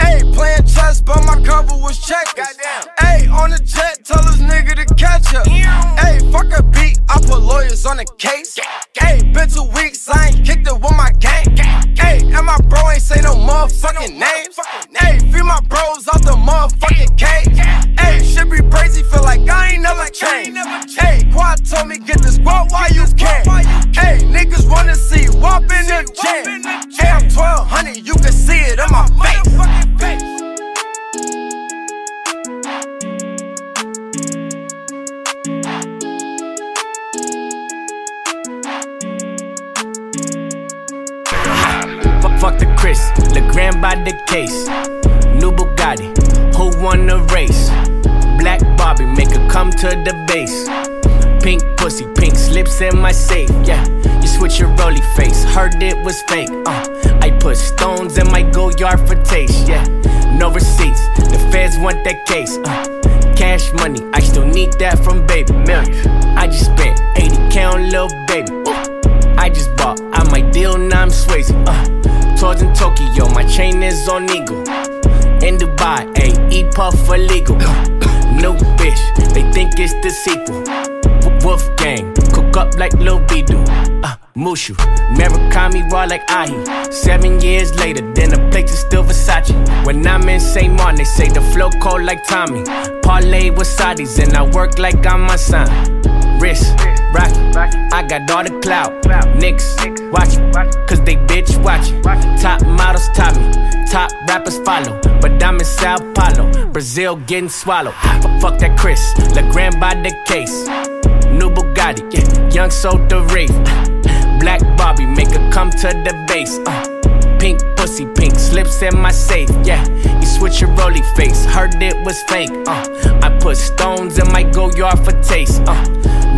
Hey, 0.00 0.22
playing 0.34 0.66
chess, 0.66 1.00
but 1.00 1.24
my 1.24 1.40
cover 1.44 1.76
was 1.76 1.98
checkers. 2.00 2.56
Hey, 2.98 3.28
on 3.28 3.50
the 3.50 3.58
jet, 3.58 4.04
tell 4.04 4.22
this 4.24 4.38
nigga 4.38 4.74
to 4.74 4.94
catch 4.94 5.34
up. 5.34 5.46
Hey, 5.46 6.18
fuck 6.32 6.50
a 6.58 6.62
beat, 6.62 6.98
I 7.08 7.20
put 7.20 7.42
lawyers 7.42 7.86
on 7.86 7.98
the 7.98 8.06
case. 8.18 8.58
Hey, 8.98 9.22
been 9.32 9.48
two 9.48 9.70
weeks, 9.76 10.08
I 10.08 10.28
ain't 10.28 10.44
kicked 10.44 10.66
it 10.66 10.74
with 10.74 10.96
my 10.96 11.12
gang. 11.20 11.56
Hey, 11.96 12.20
and 12.22 12.46
my 12.46 12.58
bro 12.72 12.90
ain't 12.90 13.02
say 13.02 13.20
no 13.20 13.34
motherfucking 13.34 14.16
names. 14.16 14.56
Hey, 14.96 15.18
free 15.30 15.42
my 15.42 15.60
bros 15.68 16.08
out 16.08 16.22
the 16.24 16.32
motherfucking 16.32 17.12
cage. 17.20 17.58
Hey, 18.00 18.24
shit 18.24 18.50
be 18.50 18.58
crazy, 18.70 19.02
feel 19.02 19.22
like 19.22 19.46
I 19.48 19.74
ain't 19.74 19.82
never 19.82 20.06
changed. 20.08 20.56
Hey, 20.98 21.28
Quad 21.32 21.64
told 21.66 21.88
me 21.88 21.98
get 21.98 22.22
this 22.22 22.36
squat 22.36 22.72
while 22.72 22.90
you 22.90 23.04
can. 23.14 23.44
Hey, 23.92 24.24
niggas 24.24 24.68
wanna 24.68 24.94
see 24.94 25.28
wop 25.38 25.62
in 25.62 25.84
the 25.92 26.00
jam. 26.22 26.62
Hey, 26.96 27.10
I'm 27.10 27.28
1200, 27.28 28.06
you 28.06 28.14
can 28.14 28.32
see 28.32 28.60
it 28.72 28.80
on 28.80 28.90
my 28.90 29.06
face. 29.20 30.51
Fuck, 42.42 42.58
the 42.58 42.66
Chris, 42.76 42.98
Le 43.34 43.40
Grand 43.52 43.80
by 43.80 43.94
the 43.94 44.12
case. 44.26 44.66
New 45.40 45.52
Bugatti, 45.52 46.10
who 46.56 46.76
won 46.82 47.06
the 47.06 47.20
race? 47.32 47.70
Black 48.40 48.58
Bobby, 48.76 49.06
make 49.06 49.30
her 49.30 49.48
come 49.48 49.70
to 49.70 49.86
the 49.86 50.12
base. 50.26 50.66
Pink 51.40 51.62
pussy, 51.76 52.04
pink 52.16 52.34
slips 52.34 52.80
in 52.80 52.98
my 52.98 53.12
safe. 53.12 53.48
Yeah, 53.62 53.86
you 54.20 54.26
switch 54.26 54.58
your 54.58 54.70
Rollie 54.70 55.04
face. 55.14 55.44
Heard 55.44 55.80
it 55.80 55.96
was 56.04 56.20
fake. 56.22 56.50
Uh, 56.66 56.82
I 57.22 57.30
put 57.30 57.58
stones 57.58 58.18
in 58.18 58.26
my 58.32 58.42
Goyard 58.42 59.06
for 59.06 59.14
taste. 59.22 59.68
Yeah, 59.68 59.86
no 60.36 60.50
receipts. 60.50 61.06
The 61.14 61.38
feds 61.52 61.78
want 61.78 62.02
that 62.02 62.26
case. 62.26 62.58
Uh, 62.64 63.34
cash 63.36 63.72
money, 63.74 64.00
I 64.14 64.18
still 64.18 64.46
need 64.46 64.72
that 64.80 64.98
from 64.98 65.24
baby 65.26 65.52
millions. 65.52 66.04
I 66.36 66.48
just 66.48 66.64
spent 66.64 66.98
80k 67.14 67.72
on 67.72 67.88
little 67.88 68.10
baby. 68.26 68.50
I 69.38 69.48
just 69.48 69.76
bought, 69.76 70.00
I 70.12 70.28
might 70.28 70.52
deal, 70.52 70.76
now 70.76 71.02
I'm 71.02 71.10
Swayze. 71.10 71.52
Uh, 71.68 72.02
tours 72.42 72.60
in 72.60 72.74
Tokyo, 72.74 73.28
my 73.28 73.44
chain 73.44 73.84
is 73.84 74.08
on 74.08 74.24
Eagle. 74.24 74.62
In 75.46 75.54
Dubai, 75.62 76.12
ayy, 76.22 76.34
eat 76.50 76.74
puff 76.74 77.08
illegal. 77.08 77.56
New 78.42 78.54
bitch, 78.78 79.02
they 79.32 79.44
think 79.52 79.78
it's 79.78 79.94
the 80.02 80.10
sequel. 80.10 80.62
Wolf 81.44 81.64
gang, 81.76 82.12
cook 82.34 82.56
up 82.56 82.76
like 82.76 82.94
Lil 82.94 83.20
Bidu. 83.28 83.58
Uh, 84.02 84.16
Mushu, 84.34 84.74
Murakami 85.16 85.88
raw 85.92 86.02
like 86.04 86.28
Ahi. 86.28 86.90
Seven 86.90 87.40
years 87.40 87.76
later, 87.76 88.02
then 88.12 88.30
the 88.30 88.48
plate 88.50 88.70
is 88.70 88.80
still 88.80 89.04
Versace. 89.04 89.54
When 89.86 90.04
I'm 90.04 90.28
in 90.28 90.40
St. 90.40 90.74
Martin, 90.74 90.96
they 90.96 91.04
say 91.04 91.28
the 91.28 91.42
flow 91.52 91.70
cold 91.80 92.02
like 92.02 92.26
Tommy. 92.26 92.64
Parlay 93.02 93.50
with 93.50 93.68
Saudis, 93.68 94.18
and 94.18 94.36
I 94.36 94.42
work 94.50 94.80
like 94.80 95.06
I'm 95.06 95.20
my 95.20 95.36
son. 95.36 96.01
Wrist, 96.42 96.74
rocky, 97.14 97.38
I 97.92 98.04
got 98.08 98.28
all 98.28 98.42
the 98.42 98.58
clout. 98.64 98.90
Niggas, 99.38 100.10
watch 100.10 100.34
cause 100.88 101.00
they 101.02 101.14
bitch 101.14 101.56
watch. 101.62 101.90
Top 102.42 102.66
models 102.66 103.08
top 103.14 103.36
me, 103.36 103.52
top 103.86 104.10
rappers 104.26 104.58
follow. 104.58 105.00
But 105.20 105.40
I'm 105.40 105.60
in 105.60 105.64
Sao 105.64 105.98
Paulo, 106.14 106.66
Brazil 106.72 107.14
getting 107.14 107.48
swallowed. 107.48 107.94
Fuck 108.40 108.58
that 108.58 108.76
Chris, 108.76 109.00
Le 109.36 109.48
Grand 109.52 109.78
by 109.78 109.94
the 109.94 110.10
case. 110.26 110.66
New 111.30 111.48
Bugatti, 111.48 112.02
yeah, 112.12 112.48
young 112.50 112.70
sold 112.70 113.08
the 113.08 113.20
Wraith. 113.32 113.56
Black 114.40 114.60
Bobby, 114.76 115.06
make 115.06 115.30
her 115.30 115.50
come 115.52 115.70
to 115.70 115.88
the 116.02 116.24
base. 116.26 116.58
Uh, 116.66 117.01
pink 117.42 117.60
pussy, 117.76 118.06
pink 118.14 118.38
slips 118.38 118.82
in 118.82 118.96
my 118.96 119.10
safe. 119.10 119.50
Yeah, 119.64 119.84
you 120.20 120.26
switch 120.26 120.60
your 120.60 120.70
Rollie 120.76 121.04
face. 121.16 121.44
Heard 121.44 121.74
it 121.82 121.96
was 122.06 122.22
fake. 122.28 122.52
Uh, 122.68 123.18
I 123.20 123.36
put 123.40 123.56
stones 123.56 124.16
in 124.18 124.30
my 124.30 124.44
Goyard 124.44 125.04
for 125.04 125.10
taste. 125.22 125.60
Uh, 125.66 125.82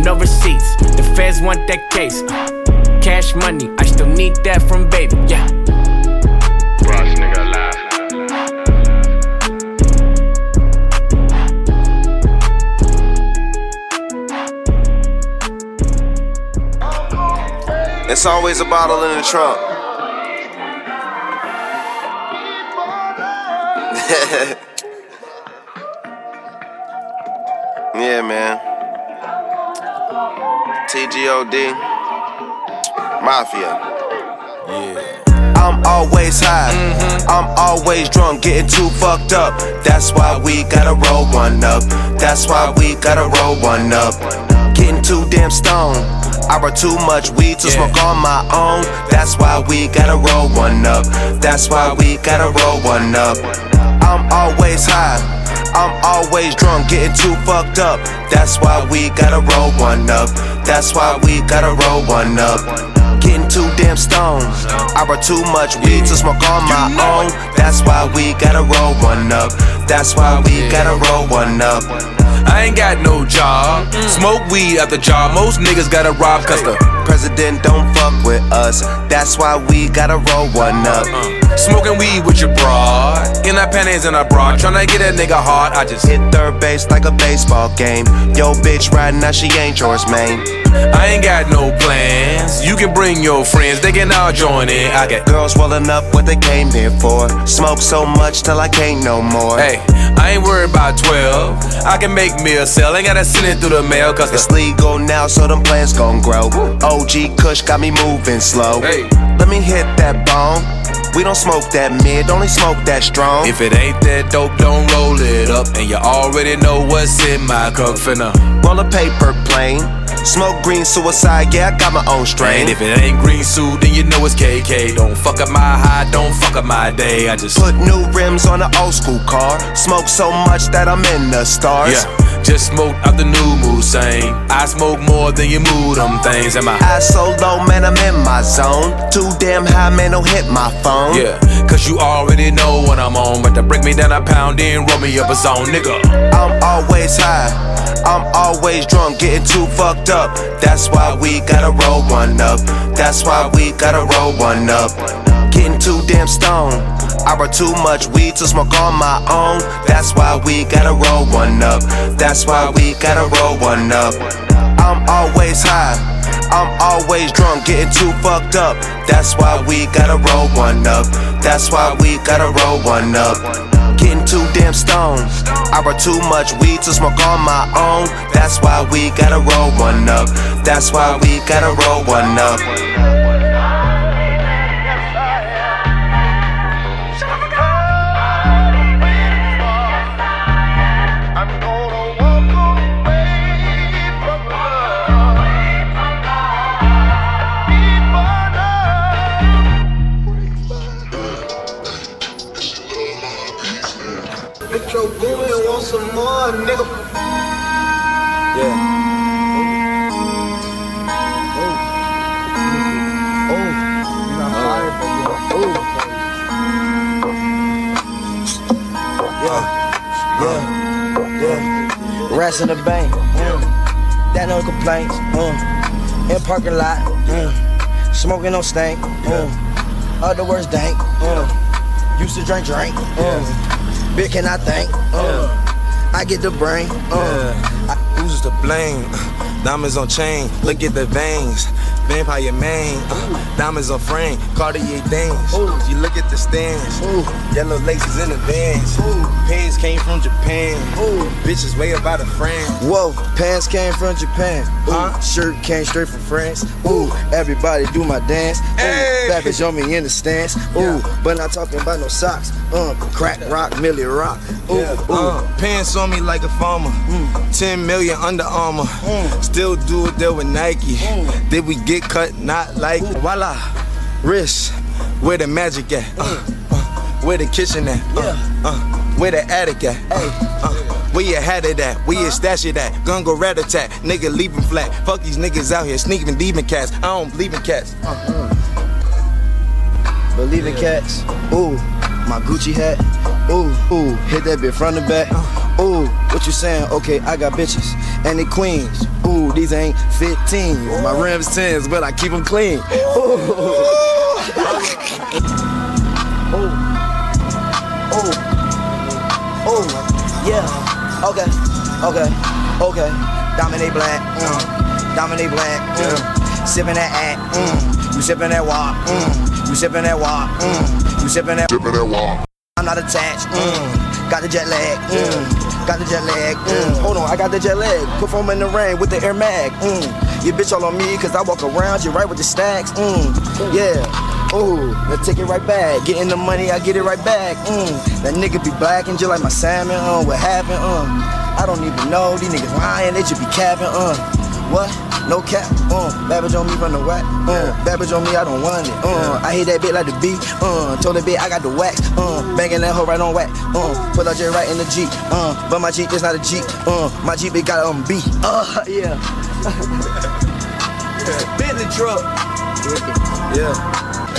no 0.03 0.15
receipts, 0.15 0.75
the 0.97 1.03
feds 1.15 1.41
want 1.41 1.67
that 1.67 1.91
case. 1.91 2.23
Uh, 2.23 2.99
cash 3.03 3.35
money, 3.35 3.69
I 3.77 3.85
still 3.85 4.07
need 4.07 4.35
that 4.45 4.63
from 4.63 4.89
baby. 4.89 5.15
Yeah. 5.27 5.45
Ross 6.89 7.13
nigga. 7.19 7.45
It's 18.07 18.25
always 18.25 18.59
a 18.59 18.65
bottle 18.65 19.03
in 19.03 19.17
the 19.17 19.23
trunk. 19.23 19.74
yeah, 27.95 28.21
man. 28.21 28.59
TGOD. 30.89 31.71
Mafia. 33.23 33.71
Yeah. 34.67 35.23
I'm 35.55 35.81
always 35.85 36.41
high. 36.41 36.73
Mm-hmm. 36.73 37.29
I'm 37.29 37.47
always 37.57 38.09
drunk, 38.09 38.43
getting 38.43 38.67
too 38.67 38.89
fucked 38.89 39.31
up. 39.31 39.57
That's 39.85 40.11
why 40.11 40.41
we 40.43 40.63
gotta 40.63 40.93
roll 41.07 41.25
one 41.27 41.63
up. 41.63 41.83
That's 42.19 42.47
why 42.49 42.73
we 42.77 42.95
gotta 42.95 43.29
roll 43.39 43.55
one 43.61 43.93
up. 43.93 44.13
Getting 44.75 45.01
too 45.01 45.25
damn 45.29 45.49
stoned. 45.49 45.97
I 46.51 46.59
brought 46.59 46.75
too 46.75 46.95
much 47.07 47.31
weed 47.31 47.59
to 47.59 47.71
smoke 47.71 47.95
on 48.03 48.21
my 48.21 48.41
own. 48.53 48.83
That's 49.09 49.37
why 49.37 49.63
we 49.67 49.87
gotta 49.87 50.17
roll 50.17 50.49
one 50.49 50.85
up. 50.85 51.05
That's 51.41 51.69
why 51.69 51.95
we 51.97 52.17
gotta 52.17 52.51
roll 52.59 52.81
one 52.83 53.15
up. 53.15 53.64
Always 54.45 54.85
high. 54.85 55.17
I'm 55.73 55.89
always 56.05 56.53
drunk, 56.53 56.89
getting 56.89 57.17
too 57.17 57.33
fucked 57.49 57.79
up. 57.79 57.97
That's 58.29 58.61
why 58.61 58.85
we 58.93 59.09
gotta 59.17 59.41
roll 59.41 59.73
one 59.81 60.05
up. 60.05 60.29
That's 60.61 60.93
why 60.93 61.17
we 61.25 61.41
gotta 61.49 61.73
roll 61.73 62.05
one 62.05 62.37
up. 62.37 62.61
Getting 63.25 63.49
too 63.49 63.65
damn 63.73 63.97
stoned. 63.97 64.45
I 64.93 65.01
brought 65.01 65.25
too 65.25 65.41
much 65.49 65.81
weed 65.81 66.05
to 66.05 66.15
smoke 66.15 66.37
on 66.45 66.61
my 66.69 66.93
own. 66.93 67.33
That's 67.57 67.81
why 67.81 68.05
we 68.13 68.37
gotta 68.37 68.61
roll 68.61 68.93
one 69.01 69.33
up. 69.33 69.49
That's 69.89 70.15
why 70.15 70.37
we 70.45 70.69
gotta 70.69 70.93
roll 71.09 71.25
one 71.25 71.59
up. 71.59 71.81
I 72.45 72.65
ain't 72.69 72.77
got 72.77 73.01
no 73.01 73.25
job. 73.25 73.89
Mm. 73.89 74.09
Smoke 74.09 74.45
weed 74.53 74.77
at 74.77 74.91
the 74.91 74.99
job. 74.99 75.33
Most 75.33 75.59
niggas 75.59 75.89
gotta 75.89 76.11
rob 76.21 76.45
cause 76.45 76.61
the 76.61 76.77
president 77.03 77.63
don't 77.63 77.89
fuck 77.95 78.13
with 78.23 78.45
us. 78.53 78.81
That's 79.09 79.39
why 79.39 79.57
we 79.57 79.89
gotta 79.89 80.21
roll 80.29 80.47
one 80.53 80.85
up. 80.85 81.07
Uh. 81.09 81.34
Smoking 81.57 81.97
weed 81.97 82.25
with 82.25 82.41
your 82.41 82.53
broad. 82.55 83.47
In 83.47 83.55
our 83.55 83.69
panties 83.69 84.05
and 84.05 84.15
our 84.15 84.27
bra. 84.27 84.57
Tryna 84.57 84.87
get 84.87 84.99
that 84.99 85.15
nigga 85.15 85.39
hard. 85.39 85.73
I 85.73 85.85
just 85.85 86.05
hit 86.05 86.19
third 86.31 86.59
base 86.59 86.89
like 86.89 87.05
a 87.05 87.11
baseball 87.11 87.73
game. 87.75 88.05
Yo, 88.35 88.53
bitch, 88.59 88.91
right 88.91 89.13
now 89.13 89.31
she 89.31 89.47
ain't 89.57 89.79
yours, 89.79 90.05
man. 90.09 90.43
I 90.75 91.07
ain't 91.15 91.23
got 91.23 91.49
no 91.49 91.71
plans. 91.79 92.65
You 92.65 92.75
can 92.75 92.93
bring 92.93 93.23
your 93.23 93.45
friends, 93.45 93.79
they 93.79 93.91
can 93.91 94.11
all 94.11 94.33
join 94.33 94.69
in. 94.69 94.91
I 94.91 95.07
got 95.07 95.25
girls 95.25 95.55
rolling 95.55 95.89
up 95.89 96.03
what 96.13 96.25
they 96.25 96.35
came 96.35 96.69
here 96.69 96.91
for. 96.91 97.29
Smoke 97.47 97.79
so 97.79 98.05
much 98.05 98.43
till 98.43 98.59
I 98.59 98.67
can't 98.67 99.03
no 99.03 99.21
more. 99.21 99.57
Hey, 99.57 99.79
I 100.17 100.35
ain't 100.35 100.43
worried 100.43 100.69
about 100.69 100.97
12. 100.97 101.85
I 101.85 101.97
can 101.97 102.13
make 102.13 102.35
me 102.43 102.57
a 102.57 102.65
sale, 102.65 102.95
ain't 102.95 103.07
gotta 103.07 103.23
send 103.23 103.47
it 103.47 103.59
through 103.59 103.77
the 103.77 103.83
mail. 103.83 104.13
Cause 104.13 104.33
it's 104.33 104.51
legal 104.51 104.99
now, 104.99 105.27
so 105.27 105.47
them 105.47 105.63
plans 105.63 105.93
gon' 105.93 106.21
grow. 106.21 106.49
OG 106.83 107.37
Kush 107.37 107.61
got 107.61 107.79
me 107.79 107.91
moving 107.91 108.41
slow. 108.41 108.81
Hey. 108.81 109.07
Let 109.39 109.49
me 109.49 109.61
hit 109.61 109.85
that 109.97 110.25
bone. 110.25 110.84
We 111.15 111.23
don't 111.23 111.35
smoke 111.35 111.71
that 111.71 111.95
mid, 112.03 112.29
only 112.29 112.49
smoke 112.49 112.83
that 112.83 113.01
strong. 113.01 113.47
If 113.47 113.61
it 113.61 113.73
ain't 113.73 114.01
that 114.01 114.31
dope, 114.31 114.51
don't 114.57 114.83
roll 114.91 115.15
it 115.15 115.49
up. 115.49 115.67
And 115.79 115.89
you 115.89 115.95
already 115.95 116.57
know 116.57 116.83
what's 116.85 117.23
in 117.23 117.39
my 117.47 117.71
cup 117.71 117.95
finna. 117.95 118.35
Roll 118.65 118.79
a 118.79 118.89
paper 118.91 119.31
plane. 119.47 119.79
Smoke 120.25 120.63
green 120.63 120.83
suicide, 120.83 121.53
yeah, 121.53 121.69
I 121.71 121.77
got 121.77 121.93
my 121.93 122.03
own 122.09 122.25
strain. 122.25 122.65
And 122.65 122.69
if 122.69 122.81
it 122.81 122.97
ain't 122.99 123.21
green 123.21 123.43
suit, 123.43 123.79
then 123.79 123.93
you 123.93 124.03
know 124.03 124.25
it's 124.25 124.33
KK. 124.33 124.95
Don't 124.95 125.15
fuck 125.15 125.39
up 125.39 125.49
my 125.49 125.59
high, 125.77 126.09
don't 126.11 126.33
fuck 126.33 126.55
up 126.55 126.65
my 126.65 126.89
day. 126.91 127.29
I 127.29 127.35
just 127.37 127.61
put 127.61 127.75
new 127.75 128.03
rims 128.11 128.45
on 128.47 128.61
an 128.61 128.73
old 128.81 128.93
school 128.93 129.19
car. 129.19 129.59
Smoke 129.75 130.09
so 130.09 130.31
much 130.31 130.67
that 130.73 130.87
I'm 130.89 131.05
in 131.15 131.29
the 131.29 131.45
stars. 131.45 131.93
Yeah, 131.93 132.41
just 132.41 132.73
smoke 132.73 132.95
out 133.05 133.17
the 133.17 133.25
new 133.25 133.49
mood, 133.61 133.83
same. 133.83 134.33
I 134.49 134.65
smoke 134.65 134.99
more 134.99 135.31
than 135.31 135.47
you 135.47 135.59
move 135.59 135.97
them 135.97 136.17
things. 136.25 136.55
And 136.55 136.65
my 136.65 136.79
eyes 136.81 137.07
so 137.07 137.29
low, 137.39 137.63
man, 137.63 137.85
I'm 137.85 137.95
in 138.01 138.17
my 138.25 138.41
zone. 138.41 138.97
Too 139.11 139.29
damn 139.37 139.65
high, 139.65 139.93
man, 139.95 140.11
don't 140.11 140.27
hit 140.27 140.49
my 140.49 140.73
phone. 140.81 141.04
Yeah, 141.13 141.39
cause 141.67 141.87
you 141.87 141.99
already 141.99 142.51
know 142.51 142.85
when 142.87 142.99
I'm 142.99 143.15
on. 143.15 143.43
But 143.43 143.53
to 143.55 143.63
break 143.63 143.83
me 143.83 143.93
down, 143.93 144.11
I 144.11 144.21
pound 144.21 144.59
in, 144.59 144.85
roll 144.85 144.99
me 144.99 145.17
up 145.19 145.29
a 145.29 145.35
zone, 145.35 145.67
nigga. 145.67 146.01
I'm 146.33 146.61
always 146.63 147.17
high. 147.17 147.75
I'm 148.05 148.25
always 148.33 148.85
drunk, 148.85 149.19
getting 149.19 149.45
too 149.45 149.65
fucked 149.65 150.09
up. 150.09 150.35
That's 150.61 150.89
why 150.89 151.17
we 151.19 151.39
gotta 151.41 151.71
roll 151.85 152.03
one 152.03 152.39
up. 152.39 152.59
That's 152.95 153.23
why 153.23 153.49
we 153.53 153.71
gotta 153.73 154.05
roll 154.13 154.33
one 154.37 154.69
up. 154.69 154.91
Getting 155.51 155.79
too 155.79 156.01
damn 156.07 156.27
stoned. 156.27 156.75
I 157.25 157.35
brought 157.35 157.53
too 157.53 157.71
much 157.81 158.07
weed 158.07 158.35
to 158.37 158.47
smoke 158.47 158.73
on 158.79 158.93
my 158.99 159.17
own. 159.29 159.59
That's 159.87 160.13
why 160.13 160.39
we 160.45 160.65
gotta 160.65 160.93
roll 160.93 161.25
one 161.33 161.63
up. 161.63 161.81
That's 162.17 162.45
why 162.45 162.71
we 162.75 162.93
gotta 163.01 163.25
roll 163.35 163.57
one 163.57 163.91
up. 163.91 164.13
I'm 164.79 165.03
always 165.09 165.63
high. 165.63 166.14
I'm 166.51 166.69
always 166.81 167.31
drunk, 167.31 167.65
getting 167.65 167.91
too 167.93 168.11
fucked 168.21 168.55
up. 168.55 168.77
That's 169.07 169.35
why 169.35 169.63
we 169.67 169.85
gotta 169.87 170.17
roll 170.17 170.47
one 170.55 170.85
up. 170.87 171.05
That's 171.41 171.71
why 171.71 171.95
we 171.99 172.17
gotta 172.25 172.51
roll 172.51 172.79
one 172.83 173.15
up 173.15 173.75
getting 173.97 174.25
too 174.25 174.45
damn 174.53 174.73
stoned. 174.73 175.25
I 175.73 175.81
brought 175.81 175.99
too 175.99 176.19
much 176.29 176.53
weed 176.61 176.81
to 176.83 176.93
smoke 176.93 177.19
on 177.25 177.41
my 177.41 177.65
own. 177.73 178.05
That's 178.33 178.61
why 178.61 178.87
we 178.91 179.09
gotta 179.11 179.39
roll 179.39 179.71
one 179.79 180.07
up. 180.09 180.27
That's 180.63 180.91
why 180.91 181.17
we 181.21 181.39
gotta 181.47 181.73
roll 181.73 182.03
one 182.05 182.37
up. 182.37 183.24
Rats 222.55 222.61
in 222.61 222.77
the 222.77 222.83
bank, 222.85 223.11
mm. 223.11 223.61
that 224.33 224.47
no 224.47 224.61
complaints. 224.61 225.13
Mm. 225.35 226.35
In 226.35 226.41
parking 226.43 226.75
lot, 226.75 226.99
mm. 227.27 228.15
smoking 228.15 228.51
no 228.51 228.61
stank. 228.61 228.97
Mm. 228.99 230.23
Other 230.23 230.45
words 230.45 230.65
dank. 230.67 230.95
Mm. 230.97 232.19
Used 232.19 232.35
to 232.35 232.45
drink 232.45 232.65
drink. 232.65 232.95
Mm. 232.95 234.15
Big 234.15 234.31
can 234.31 234.45
I 234.45 234.55
think? 234.57 234.89
Mm. 234.89 236.13
I 236.13 236.23
get 236.25 236.41
the 236.41 236.51
brain. 236.51 236.87
Mm. 236.87 237.89
I- 237.89 238.21
Who's 238.21 238.39
to 238.41 238.51
blame? 238.61 239.03
Diamonds 239.65 239.97
on 239.97 240.07
chain, 240.07 240.49
look 240.63 240.81
at 240.83 240.93
the 240.93 241.05
veins. 241.07 241.67
Vampire 242.07 242.51
mane, 242.53 242.99
uh, 243.09 243.57
diamonds 243.57 243.89
on 243.89 243.99
frame, 243.99 244.37
Cartier 244.55 244.99
things. 245.09 245.53
You 245.89 245.97
look 245.97 246.15
at 246.17 246.29
the 246.29 246.37
stands, 246.37 247.01
yellow 247.55 247.77
laces 247.79 248.19
in 248.21 248.29
the 248.29 248.37
bands. 248.47 248.95
Pants 249.49 249.77
came 249.77 249.99
from 249.99 250.21
Japan, 250.21 250.75
bitches 251.43 251.77
way 251.77 251.91
about 251.93 252.21
a 252.21 252.25
friend. 252.25 252.63
Whoa, 252.89 253.13
pants 253.35 253.67
came 253.67 253.93
from 253.93 254.15
Japan. 254.15 254.65
Ooh, 254.87 255.21
shirt 255.21 255.55
came 255.63 255.83
straight 255.85 256.07
from 256.07 256.19
France. 256.21 256.63
Ooh, 256.85 257.11
everybody 257.33 257.85
do 257.93 258.03
my 258.03 258.19
dance. 258.27 258.59
Ooh, 258.59 259.27
bad 259.27 259.61
on 259.61 259.75
me 259.75 259.95
in 259.95 260.03
the 260.03 260.09
stance. 260.09 260.55
Ooh, 260.75 261.01
but 261.23 261.37
not 261.37 261.51
talking 261.51 261.79
about 261.79 261.99
no 261.99 262.07
socks. 262.07 262.51
Uh, 262.73 262.93
crack 263.13 263.39
rock, 263.49 263.79
Millie 263.81 264.03
rock. 264.03 264.39
Ooh, 264.69 264.75
Yeah, 264.77 264.93
ooh. 265.09 265.13
uh, 265.13 265.57
pants 265.57 265.95
on 265.95 266.09
me 266.09 266.19
like 266.21 266.43
a 266.43 266.49
farmer. 266.59 266.91
10 267.57 267.85
million 267.85 268.15
under 268.17 268.43
armor. 268.43 268.85
Still 269.41 269.75
do 269.75 270.07
it 270.07 270.17
there 270.17 270.33
with 270.33 270.47
Nike. 270.47 270.97
Did 271.49 271.65
we 271.65 271.75
get 271.85 272.03
cut? 272.03 272.33
Not 272.37 272.75
like 272.75 273.01
voila. 273.01 273.55
Wrist, 274.23 274.73
where 275.21 275.37
the 275.37 275.47
magic 275.47 275.91
at? 275.93 276.05
Uh, 276.17 276.43
uh, 276.71 277.21
where 277.21 277.37
the 277.37 277.45
kitchen 277.45 277.87
at? 277.87 278.01
Uh, 278.17 278.35
uh, 278.65 278.79
where 279.17 279.31
the 279.31 279.43
attic 279.45 279.83
at? 279.83 279.95
Uh, 280.11 280.29
uh, 280.63 280.73
where 281.13 281.23
you 281.23 281.35
had 281.35 281.63
it 281.63 281.79
at? 281.79 281.95
Where 282.07 282.19
you 282.21 282.29
stash 282.31 282.65
it 282.65 282.75
at? 282.75 283.05
Gun 283.05 283.23
go 283.23 283.35
rat 283.37 283.57
attack. 283.57 283.91
Nigga 284.01 284.29
leaving 284.35 284.61
flat. 284.63 284.93
Fuck 285.05 285.21
these 285.21 285.37
niggas 285.37 285.71
out 285.71 285.85
here 285.85 285.97
sneaking 285.97 286.37
demon 286.37 286.65
cats. 286.65 286.91
I 286.97 287.01
don't 287.01 287.31
believe 287.31 287.53
in 287.53 287.61
cats. 287.61 287.95
Uh, 288.03 288.51
Believe 290.35 290.65
in 290.65 290.75
cats. 290.75 291.21
Ooh, 291.53 291.77
my 292.27 292.41
Gucci 292.43 292.73
hat. 292.73 292.99
Ooh, 293.49 293.69
ooh, 293.95 294.15
hit 294.27 294.43
that 294.43 294.59
bitch 294.59 294.73
front 294.73 294.97
and 294.97 295.07
back. 295.07 295.31
Ooh, 295.79 296.07
what 296.31 296.45
you 296.45 296.51
saying? 296.51 296.89
Okay, 296.91 297.19
I 297.19 297.35
got 297.35 297.53
bitches 297.53 297.95
and 298.25 298.39
they 298.39 298.45
queens. 298.45 299.05
Ooh, 299.25 299.51
these 299.51 299.73
ain't 299.73 299.95
15s. 300.17 301.03
My 301.03 301.11
rims 301.21 301.47
10s, 301.47 301.89
but 301.89 302.03
I 302.03 302.11
keep 302.11 302.31
them 302.31 302.45
clean. 302.45 302.79
Ooh. 303.17 303.37
Ooh. 306.55 306.71
Ooh. 308.15 308.31
Ooh. 309.67 309.87
Yeah. 310.47 310.63
Okay. 311.25 311.47
Okay. 312.05 312.29
Okay. 312.79 313.09
Dominate 313.57 313.93
black. 313.93 314.21
Mm. 314.39 315.15
Dominate 315.15 315.49
black. 315.49 315.97
Mm. 315.97 316.67
Sipping 316.67 316.93
that 316.93 317.11
act. 317.11 317.41
Mm. 317.55 318.15
You 318.15 318.21
sipping 318.21 318.49
that 318.49 318.65
walk. 318.65 318.95
Mm. 319.07 319.67
You 319.67 319.75
sipping 319.75 320.03
that 320.03 320.19
walk. 320.19 320.49
Mm. 320.61 321.23
You 321.23 321.29
sipping 321.29 321.57
that. 321.57 321.69
Sipping 321.69 321.91
that 321.91 322.05
walk. 322.05 322.44
I'm 322.85 322.93
not 322.93 323.03
attached. 323.03 323.47
Mm. 323.47 324.29
Got 324.29 324.43
the 324.43 324.47
jet 324.47 324.67
lag. 324.67 324.97
Mm. 325.09 325.87
Got 325.87 325.97
the 325.97 326.05
jet 326.05 326.23
lag. 326.23 326.55
Mm. 326.55 327.01
Hold 327.01 327.17
on, 327.17 327.27
I 327.27 327.35
got 327.35 327.49
the 327.49 327.59
jet 327.59 327.79
lag. 327.79 328.05
Perform 328.19 328.51
in 328.51 328.59
the 328.59 328.67
rain 328.67 328.99
with 328.99 329.09
the 329.09 329.17
air 329.25 329.33
mag. 329.33 329.71
Mm. 329.81 330.45
You 330.45 330.53
bitch 330.53 330.71
all 330.71 330.85
on 330.85 330.95
me, 330.95 331.17
cause 331.17 331.33
I 331.35 331.41
walk 331.41 331.63
around 331.63 332.05
you 332.05 332.11
right 332.11 332.29
with 332.29 332.37
the 332.37 332.43
stacks. 332.43 332.91
Mm. 332.91 333.73
Yeah. 333.73 334.05
Ooh, 334.53 334.91
now 335.09 335.15
take 335.25 335.39
it 335.39 335.45
right 335.45 335.65
back. 335.65 336.05
Getting 336.05 336.27
the 336.27 336.37
money, 336.37 336.69
I 336.69 336.77
get 336.77 336.95
it 336.95 337.01
right 337.01 337.17
back. 337.25 337.57
Mm. 337.65 338.21
That 338.21 338.35
nigga 338.35 338.63
be 338.63 338.69
black 338.77 339.07
and 339.07 339.17
just 339.17 339.29
like 339.29 339.41
my 339.41 339.49
salmon. 339.49 339.95
Uh, 339.95 340.23
what 340.23 340.37
happened? 340.37 340.77
Uh, 340.77 341.09
I 341.57 341.65
don't 341.65 341.81
even 341.81 342.11
know. 342.11 342.37
These 342.37 342.49
niggas 342.49 342.77
lying, 342.77 343.15
they 343.15 343.21
just 343.21 343.41
be 343.41 343.49
capping. 343.49 343.89
Uh, 343.89 344.13
what? 344.69 344.93
No 345.29 345.41
cap. 345.41 345.65
Uh, 345.91 346.11
bitch 346.29 346.57
on 346.59 346.67
me 346.67 346.73
from 346.77 346.91
the 346.93 346.99
whack. 346.99 347.23
Uh, 347.47 347.73
bitch 347.97 348.15
on 348.15 348.23
me, 348.23 348.35
I 348.35 348.43
don't 348.43 348.61
want 348.61 348.87
it. 348.87 348.93
Uh, 349.03 349.39
I 349.43 349.53
hit 349.53 349.65
that 349.67 349.81
bitch 349.81 349.93
like 349.93 350.05
the 350.05 350.13
beat. 350.21 350.37
Uh, 350.61 350.95
told 351.01 351.15
that 351.17 351.23
bitch 351.23 351.37
I 351.39 351.49
got 351.49 351.61
the 351.61 351.69
wax. 351.69 351.99
Uh, 352.17 352.41
banging 352.57 352.81
that 352.81 352.93
hoe 352.93 353.05
right 353.05 353.19
on 353.19 353.33
whack. 353.33 353.49
Uh, 353.75 353.93
put 354.15 354.25
that 354.25 354.37
J 354.37 354.47
right 354.47 354.69
in 354.69 354.77
the 354.77 354.85
Jeep. 354.85 355.09
Uh, 355.31 355.53
but 355.69 355.79
my 355.79 355.91
Jeep 355.91 356.11
is 356.13 356.21
not 356.21 356.35
a 356.35 356.39
Jeep. 356.39 356.63
Uh, 356.87 357.09
my 357.25 357.35
Jeep 357.35 357.55
it 357.55 357.65
got 357.65 357.83
on 357.85 358.03
B. 358.07 358.21
Uh, 358.43 358.83
yeah. 358.87 359.15
Bentley 361.57 361.85
truck. 361.95 362.21
Yeah. 363.57 363.73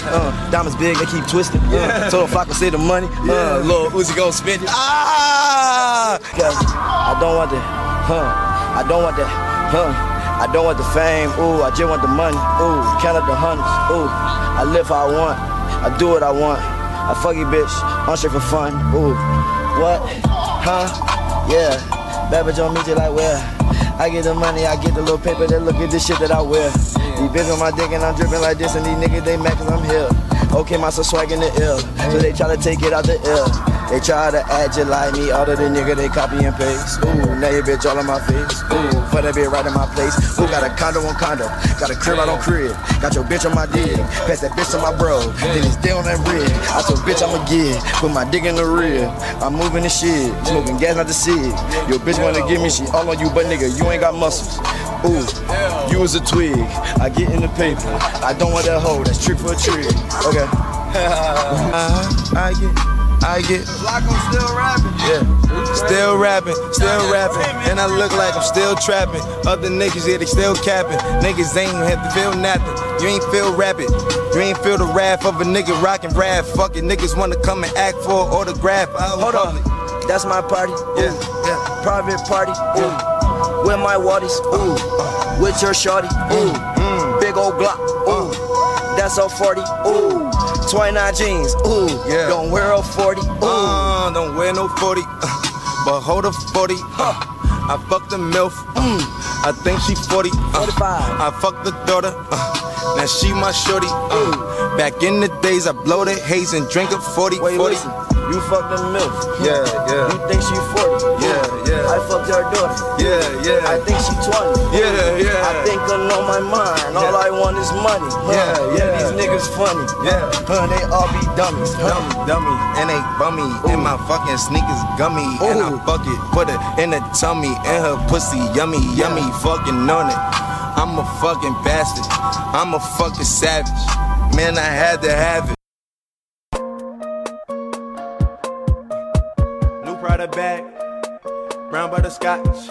Uh, 0.09 0.51
diamonds 0.53 0.77
big, 0.79 0.97
they 0.99 1.07
keep 1.07 1.27
twisting. 1.27 1.61
Uh, 1.63 1.73
Yeah. 1.73 2.11
Told 2.11 2.31
Flocko 2.31 2.53
say 2.55 2.71
the 2.71 2.79
money. 2.79 3.09
Uh, 3.27 3.59
Lil 3.65 3.91
Uzi 3.91 4.15
gon' 4.15 4.33
spend 4.33 4.63
it. 4.63 4.69
Ah! 4.71 6.19
Cause 6.23 6.55
I 6.55 7.17
don't 7.19 7.35
want 7.37 7.51
the, 7.51 7.59
huh? 7.59 8.23
I 8.79 8.87
don't 8.87 9.03
want 9.03 9.17
that, 9.17 9.27
huh? 9.27 10.06
I 10.37 10.49
don't 10.53 10.65
want 10.65 10.79
the 10.79 10.85
fame. 10.93 11.31
Ooh, 11.41 11.63
I 11.63 11.71
just 11.71 11.89
want 11.89 12.03
the 12.03 12.09
money. 12.09 12.37
Ooh, 12.61 12.85
count 13.01 13.17
up 13.17 13.27
the 13.27 13.35
hundreds. 13.35 13.69
Ooh, 13.89 14.05
I 14.05 14.65
live 14.65 14.89
how 14.89 15.09
I 15.09 15.13
want. 15.13 15.39
I 15.41 15.97
do 15.99 16.09
what 16.09 16.23
I 16.23 16.31
want. 16.31 16.61
I 16.61 17.15
fuck 17.23 17.37
you, 17.37 17.47
bitch. 17.47 17.73
I'm 18.07 18.17
straight 18.17 18.33
for 18.33 18.41
fun. 18.41 18.73
Ooh, 18.95 19.15
what? 19.81 20.05
Huh? 20.61 20.87
Yeah. 21.49 21.79
Bad 22.31 22.59
on 22.59 22.75
me 22.75 22.81
just 22.83 22.99
like 22.99 23.15
where? 23.15 23.39
I 23.99 24.11
get 24.11 24.25
the 24.25 24.35
money, 24.35 24.67
I 24.67 24.77
get 24.83 24.95
the 24.95 25.01
little 25.01 25.17
paper. 25.17 25.47
Then 25.47 25.65
look 25.65 25.77
at 25.77 25.91
this 25.91 26.07
shit 26.07 26.19
that 26.19 26.31
I 26.31 26.43
wear. 26.43 26.69
These 26.71 27.31
bitches 27.33 27.53
on 27.53 27.59
my 27.59 27.71
dick 27.71 27.91
and 27.93 28.03
I'm 28.03 28.15
dripping 28.15 28.41
like 28.41 28.59
this, 28.59 28.75
and 28.75 28.85
these 28.85 28.99
niggas 28.99 29.25
they 29.25 29.37
mad 29.37 29.57
cause 29.57 29.71
I'm 29.71 29.85
here. 29.85 30.11
Okay, 30.53 30.77
my 30.77 30.91
son 30.91 31.05
swag 31.05 31.33
in 31.33 31.41
the 31.41 31.49
ill, 31.63 31.79
so 31.79 32.19
they 32.19 32.33
try 32.33 32.55
to 32.55 32.61
take 32.61 32.83
it 32.83 32.93
out 32.93 33.05
the 33.05 33.15
ill. 33.25 33.76
They 33.91 34.01
try 34.01 34.31
to 34.31 34.43
add 34.51 34.75
you 34.75 34.85
like 34.85 35.15
me, 35.15 35.31
of 35.31 35.47
the 35.47 35.55
nigga 35.71 35.95
they 35.95 36.09
copy 36.09 36.45
and 36.45 36.55
paste. 36.57 36.99
Ooh, 37.07 37.39
now 37.39 37.51
your 37.51 37.63
bitch 37.63 37.87
all 37.87 37.99
on 37.99 38.07
my 38.07 38.19
face. 38.19 38.59
Ooh, 38.75 38.99
for 39.15 39.23
that 39.23 39.31
bitch 39.35 39.47
right 39.47 39.65
in 39.65 39.73
my 39.73 39.87
place. 39.95 40.19
Ooh, 40.39 40.47
got 40.51 40.67
a 40.67 40.71
condo 40.75 41.01
on 41.07 41.15
condo? 41.15 41.47
Got 41.79 41.91
a 41.91 41.95
crib 41.95 42.19
out 42.19 42.29
on 42.29 42.41
crib. 42.41 42.75
Got 43.01 43.15
your 43.15 43.23
bitch 43.23 43.47
on 43.47 43.55
my 43.55 43.67
dick. 43.67 43.95
Pass 44.27 44.41
that 44.43 44.51
bitch 44.59 44.75
to 44.75 44.79
my 44.79 44.91
bro. 44.91 45.23
Then 45.39 45.63
it's 45.63 45.79
on 45.95 46.03
that 46.03 46.19
rib. 46.27 46.51
I 46.75 46.83
told 46.83 46.99
bitch 47.07 47.23
I'ma 47.23 47.39
get. 47.47 47.79
Put 48.03 48.11
my 48.11 48.29
dick 48.29 48.43
in 48.43 48.57
the 48.57 48.67
rib. 48.67 49.07
I'm 49.41 49.55
moving 49.55 49.85
the 49.85 49.89
shit. 49.89 50.35
Smoking 50.47 50.79
gas 50.79 50.97
not 50.97 51.07
the 51.07 51.15
see 51.15 51.39
it. 51.39 51.55
Your 51.87 52.03
bitch 52.03 52.19
wanna 52.19 52.43
give 52.49 52.61
me 52.61 52.71
shit 52.71 52.91
all 52.93 53.09
on 53.09 53.19
you, 53.19 53.31
but 53.31 53.47
nigga, 53.47 53.71
you 53.79 53.87
ain't 53.87 54.01
got 54.01 54.15
muscles. 54.15 54.59
Ooh, 55.07 55.23
you 55.93 56.01
was 56.01 56.17
a 56.17 56.21
twig. 56.25 56.59
I 56.99 57.09
get 57.09 57.31
in 57.31 57.41
the 57.41 57.49
paper. 57.55 57.87
I 58.27 58.35
don't 58.37 58.53
want 58.53 58.67
that 58.67 58.83
hoe. 58.83 59.05
That's 59.05 59.23
trick 59.23 59.39
for 59.39 59.53
a 59.53 59.57
trick. 59.57 59.87
Okay. 60.27 60.43
uh-huh. 60.97 62.35
I 62.35 62.53
get, 62.59 62.96
I 63.27 63.43
get. 63.43 63.67
I'm 63.91 64.07
still 64.31 64.55
rapping. 64.55 64.95
Yeah, 65.03 65.75
still 65.75 66.17
rapping, 66.17 66.55
still 66.71 67.11
rapping, 67.11 67.43
and 67.69 67.81
I 67.81 67.87
look 67.87 68.13
like 68.17 68.37
I'm 68.37 68.43
still 68.43 68.77
trapping. 68.77 69.21
Other 69.45 69.69
niggas, 69.69 70.07
yeah, 70.07 70.19
they 70.19 70.27
still 70.27 70.55
capping. 70.55 70.99
Niggas 71.27 71.57
ain't 71.57 71.75
have 71.91 72.07
to 72.07 72.11
feel 72.15 72.37
nothing. 72.39 72.71
You 73.03 73.15
ain't 73.15 73.25
feel 73.35 73.51
rapid. 73.57 73.91
You 74.33 74.41
ain't 74.41 74.59
feel 74.59 74.79
the 74.79 74.87
wrath 74.95 75.27
of 75.27 75.41
a 75.41 75.45
nigga 75.45 75.75
rockin' 75.83 76.15
rap. 76.15 76.45
Fuck 76.45 76.77
it, 76.77 76.85
niggas 76.85 77.19
wanna 77.19 77.35
come 77.43 77.65
and 77.65 77.77
act 77.77 77.99
for 77.99 78.15
an 78.15 78.31
autograph. 78.31 78.91
Hold 78.95 79.35
on, 79.35 79.59
that's 80.07 80.25
my 80.25 80.41
party. 80.41 80.73
Yeah, 80.95 81.11
yeah. 81.47 81.81
Private 81.83 82.23
party. 82.31 82.53
Ooh, 82.79 83.67
with 83.67 83.81
my 83.83 83.99
waddies. 83.99 84.39
Ooh, 84.55 85.43
with 85.43 85.61
your 85.61 85.75
shorty. 85.75 86.07
Ooh, 86.31 86.55
mm. 86.55 87.21
big 87.21 87.37
old 87.37 87.55
Glock. 87.55 87.83
Uh. 88.07 88.31
Ooh, 88.31 88.97
that's 88.97 89.19
a 89.19 89.29
40. 89.29 89.61
Ooh, 89.61 90.31
29 90.71 91.15
jeans. 91.15 91.55
Ooh, 91.67 91.89
Yeah. 92.07 92.29
don't 92.29 92.51
wear 92.51 92.73
a 92.73 92.83
40. 92.83 93.21
Ooh, 93.21 93.39
Uh, 93.43 94.11
don't 94.11 94.37
wear 94.37 94.53
no 94.53 94.69
40, 94.69 95.03
uh, 95.03 95.27
but 95.85 96.01
hold 96.01 96.25
a 96.25 96.33
40. 96.53 96.75
Uh, 96.99 97.15
I 97.69 97.77
fucked 97.89 98.11
the 98.11 98.19
MILF. 98.19 98.53
Uh, 98.77 99.01
I 99.49 99.53
think 99.65 99.81
she 99.81 99.95
40. 99.95 100.31
Uh, 100.31 100.53
45. 100.53 101.21
I 101.21 101.31
fucked 101.41 101.65
the 101.65 101.73
daughter. 101.87 102.15
Uh, 102.31 102.97
now 102.97 103.07
she 103.07 103.33
my 103.33 103.53
shorty. 103.53 103.89
Uh, 103.91 104.77
back 104.77 105.03
in 105.03 105.21
the 105.21 105.29
days, 105.43 105.67
I 105.67 105.73
blow 105.73 106.05
the 106.05 106.15
haze 106.15 106.53
and 106.53 106.69
drink 106.69 106.91
a 106.93 106.99
40. 107.01 107.39
wait, 107.41 107.57
40. 107.57 107.75
listen. 107.75 107.91
You 108.31 108.41
fucked 108.51 108.71
the 108.77 108.83
milk. 108.91 109.13
Yeah, 109.41 109.65
yeah. 109.91 110.11
You 110.11 110.19
think 110.29 110.43
she 110.43 110.55
40? 110.75 111.16
Yeah, 111.87 111.95
yeah. 111.95 112.03
I 112.03 112.09
fucked 112.09 112.29
your 112.29 112.43
daughter. 112.51 112.83
Yeah, 112.99 113.23
yeah. 113.47 113.71
I 113.71 113.79
think 113.87 113.99
she 114.03 114.15
20. 114.19 114.75
Yeah, 114.75 115.23
yeah. 115.23 115.47
I 115.47 115.53
think 115.63 115.81
I 115.87 115.97
know 116.09 116.21
my 116.27 116.41
mind. 116.43 116.97
All 116.99 117.15
Yeah. 117.15 117.27
I 117.27 117.31
want 117.31 117.57
is 117.59 117.71
money. 117.73 118.11
Huh? 118.11 118.35
Yeah, 118.35 118.75
yeah. 118.75 118.91
These 118.99 119.15
niggas 119.15 119.47
funny. 119.55 119.87
Yeah. 120.03 120.27
Huh, 120.51 120.67
they 120.67 120.83
all 120.91 121.07
be 121.15 121.23
dummies. 121.39 121.73
Huh? 121.79 121.95
Dummy, 121.95 122.27
dummy, 122.27 122.55
and 122.83 122.91
they 122.91 123.01
bummy, 123.19 123.47
and 123.71 123.83
my 123.83 123.97
fucking 124.11 124.39
sneakers 124.39 124.83
gummy, 124.99 125.23
and 125.47 125.63
I 125.63 125.71
Ooh. 125.71 125.79
fuck 125.87 126.03
it, 126.03 126.19
put 126.35 126.49
it 126.51 126.59
in 126.83 126.91
the 126.91 127.01
tummy, 127.15 127.55
and 127.67 127.79
her 127.87 127.97
pussy 128.09 128.39
yummy, 128.55 128.83
yummy, 128.99 129.23
fucking 129.43 129.87
on 129.89 130.11
it. 130.11 130.21
I'm 130.77 130.99
a 130.99 131.05
fucking 131.23 131.55
bastard, 131.65 132.05
I'm 132.53 132.75
a 132.75 132.81
fucking 132.99 133.25
savage, 133.25 133.71
man, 134.37 134.59
I 134.59 134.69
had 134.69 135.01
to 135.03 135.11
have 135.13 135.51
it. 135.51 135.57
New 139.85 139.97
Prada 139.97 140.29
bag, 140.29 140.65
brown 141.77 141.91
butter 141.91 142.09
scotch, 142.09 142.69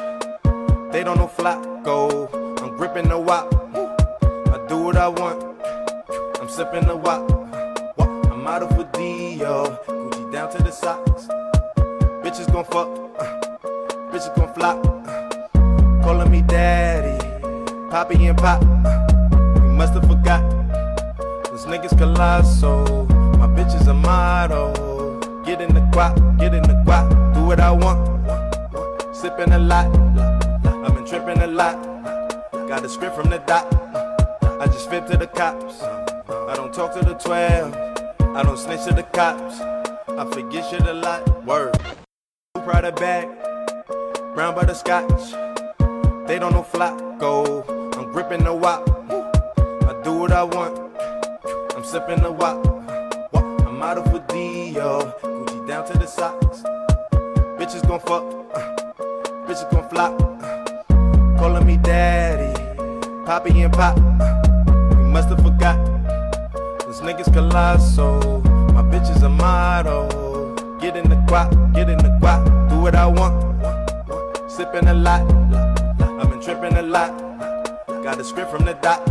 They 0.92 1.04
don't 1.04 1.18
know 1.20 1.28
Flacko. 1.28 2.28
I'm 2.60 2.76
gripping 2.76 3.08
the 3.08 3.20
wop. 3.20 3.54
I 3.76 4.58
do 4.68 4.80
what 4.80 4.98
I 4.98 5.10
want. 5.10 5.44
I'm 6.42 6.50
sipping 6.50 6.88
the 6.88 6.98
wop. 6.98 7.22
I'm 8.32 8.48
out 8.48 8.64
of 8.64 8.70
for 8.76 8.90
Dio. 8.98 9.78
Gucci 9.86 10.32
down 10.32 10.52
to 10.54 10.64
the 10.64 10.72
socks. 10.72 11.28
Bitches 12.24 12.52
gon' 12.52 12.66
fuck. 12.66 12.90
bitches 14.12 14.36
gon' 14.36 14.52
flop. 14.56 14.82
calling 16.04 16.32
me 16.32 16.42
daddy. 16.42 17.16
Poppy 17.92 18.26
and 18.26 18.36
pop. 18.36 18.60
you 18.64 19.72
must 19.82 19.94
have 19.94 20.08
forgot. 20.08 20.42
This 21.52 21.66
nigga's 21.66 21.94
colossal. 21.94 23.06
My 23.38 23.46
bitch 23.46 23.80
is 23.80 23.88
a 23.88 23.94
model. 23.94 24.74
Get 25.46 25.62
in 25.62 25.76
the 25.76 25.82
guap, 25.94 26.40
get 26.40 26.56
in 26.56 26.64
the 26.64 26.78
guap. 26.88 27.06
Do 27.36 27.46
what 27.46 27.60
I 27.60 27.70
want. 27.70 28.15
Sipping 29.26 29.54
a 29.54 29.58
lot. 29.58 29.88
I've 30.86 30.94
been 30.94 31.04
tripping 31.04 31.42
a 31.42 31.48
lot. 31.48 31.82
Got 32.68 32.86
a 32.86 32.88
script 32.88 33.16
from 33.16 33.32
the 33.32 33.40
dot. 33.40 33.66
I 34.62 34.68
just 34.68 34.88
fit 34.88 35.08
to 35.08 35.18
the 35.18 35.26
cops. 35.26 35.82
I 35.82 36.54
don't 36.56 36.72
talk 36.72 36.94
to 36.94 37.04
the 37.04 37.16
12. 37.16 37.74
I 38.36 38.44
don't 38.44 38.56
snitch 38.56 38.84
to 38.84 38.94
the 38.94 39.02
cops. 39.02 39.62
I 40.10 40.30
forget 40.32 40.70
shit 40.70 40.86
a 40.86 40.94
lot. 40.94 41.44
Word. 41.44 41.76
Prada 42.54 42.92
bag. 42.92 43.28
Brown 44.36 44.54
by 44.54 44.64
the 44.64 44.74
butterscotch. 44.74 45.32
They 46.28 46.38
don't 46.38 46.54
know 46.54 46.62
Flacko. 46.62 47.98
I'm 47.98 48.12
gripping 48.12 48.44
the 48.44 48.54
wop. 48.54 48.88
I 49.10 50.00
do 50.04 50.20
what 50.20 50.34
I 50.34 50.44
want. 50.44 50.78
I'm 51.76 51.84
sipping 51.84 52.22
the 52.22 52.32
wop. 52.32 52.64
I'm 53.34 53.82
out 53.82 53.98
of 53.98 54.06
for 54.12 54.20
Dio. 54.32 55.12
Gucci 55.24 55.68
down 55.68 55.84
to 55.88 55.98
the 55.98 56.06
socks. 56.06 56.62
Bitches 57.58 57.88
gon' 57.88 58.00
fuck. 58.02 58.45
Uh, 59.56 59.66
bitches 59.66 59.72
gon' 59.72 59.90
flop. 59.90 60.22
uh, 60.22 61.40
calling 61.40 61.66
me 61.66 61.78
daddy. 61.78 62.54
Poppy 63.26 63.62
and 63.62 63.74
pop. 63.74 63.98
uh, 63.98 64.90
you 64.92 65.08
must 65.08 65.30
have 65.30 65.42
forgot. 65.42 65.78
This 66.88 67.02
nigga's 67.02 67.30
colossal. 67.34 68.42
My 68.74 68.82
bitch 68.82 69.10
is 69.16 69.24
a 69.24 69.30
model. 69.30 70.08
Get 70.80 70.98
in 70.98 71.10
the 71.10 71.16
guap, 71.28 71.74
get 71.74 71.90
in 71.90 71.98
the 71.98 72.18
guap. 72.22 72.70
Do 72.70 72.80
what 72.80 72.96
I 72.96 73.08
want. 73.08 73.36
Sipping 74.52 74.88
a 74.88 74.94
lot. 74.94 75.22
I've 76.02 76.30
been 76.30 76.42
tripping 76.42 76.78
a 76.78 76.82
lot. 76.82 77.18
Got 77.88 78.20
a 78.20 78.24
script 78.24 78.52
from 78.52 78.66
the 78.66 78.74
dot. 78.74 79.02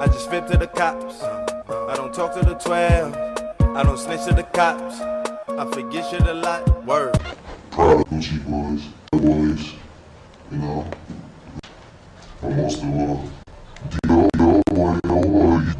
I 0.00 0.06
just 0.06 0.30
fit 0.30 0.46
to 0.48 0.56
the 0.56 0.66
cops. 0.66 1.22
I 1.22 1.94
don't 1.94 2.12
talk 2.12 2.34
to 2.34 2.44
the 2.44 2.54
12. 2.54 3.14
I 3.76 3.82
don't 3.82 3.98
snitch 3.98 4.24
to 4.26 4.34
the 4.34 4.42
cops. 4.42 5.00
I 5.00 5.70
forget 5.70 6.10
shit 6.10 6.22
a 6.22 6.34
lot. 6.34 6.84
Word. 6.84 7.14
proud 7.70 8.08
boys, 8.10 8.88
boys, 9.20 9.74
you 10.50 10.58
know. 10.58 10.86
But 12.40 12.50
most 12.52 12.82
of 12.82 12.88
all, 12.94 13.30
Dior, 13.88 14.30
Dior 14.30 14.62
boy, 14.74 14.94
Dior 15.04 15.24
boy, 15.32 15.60
you 15.60 15.79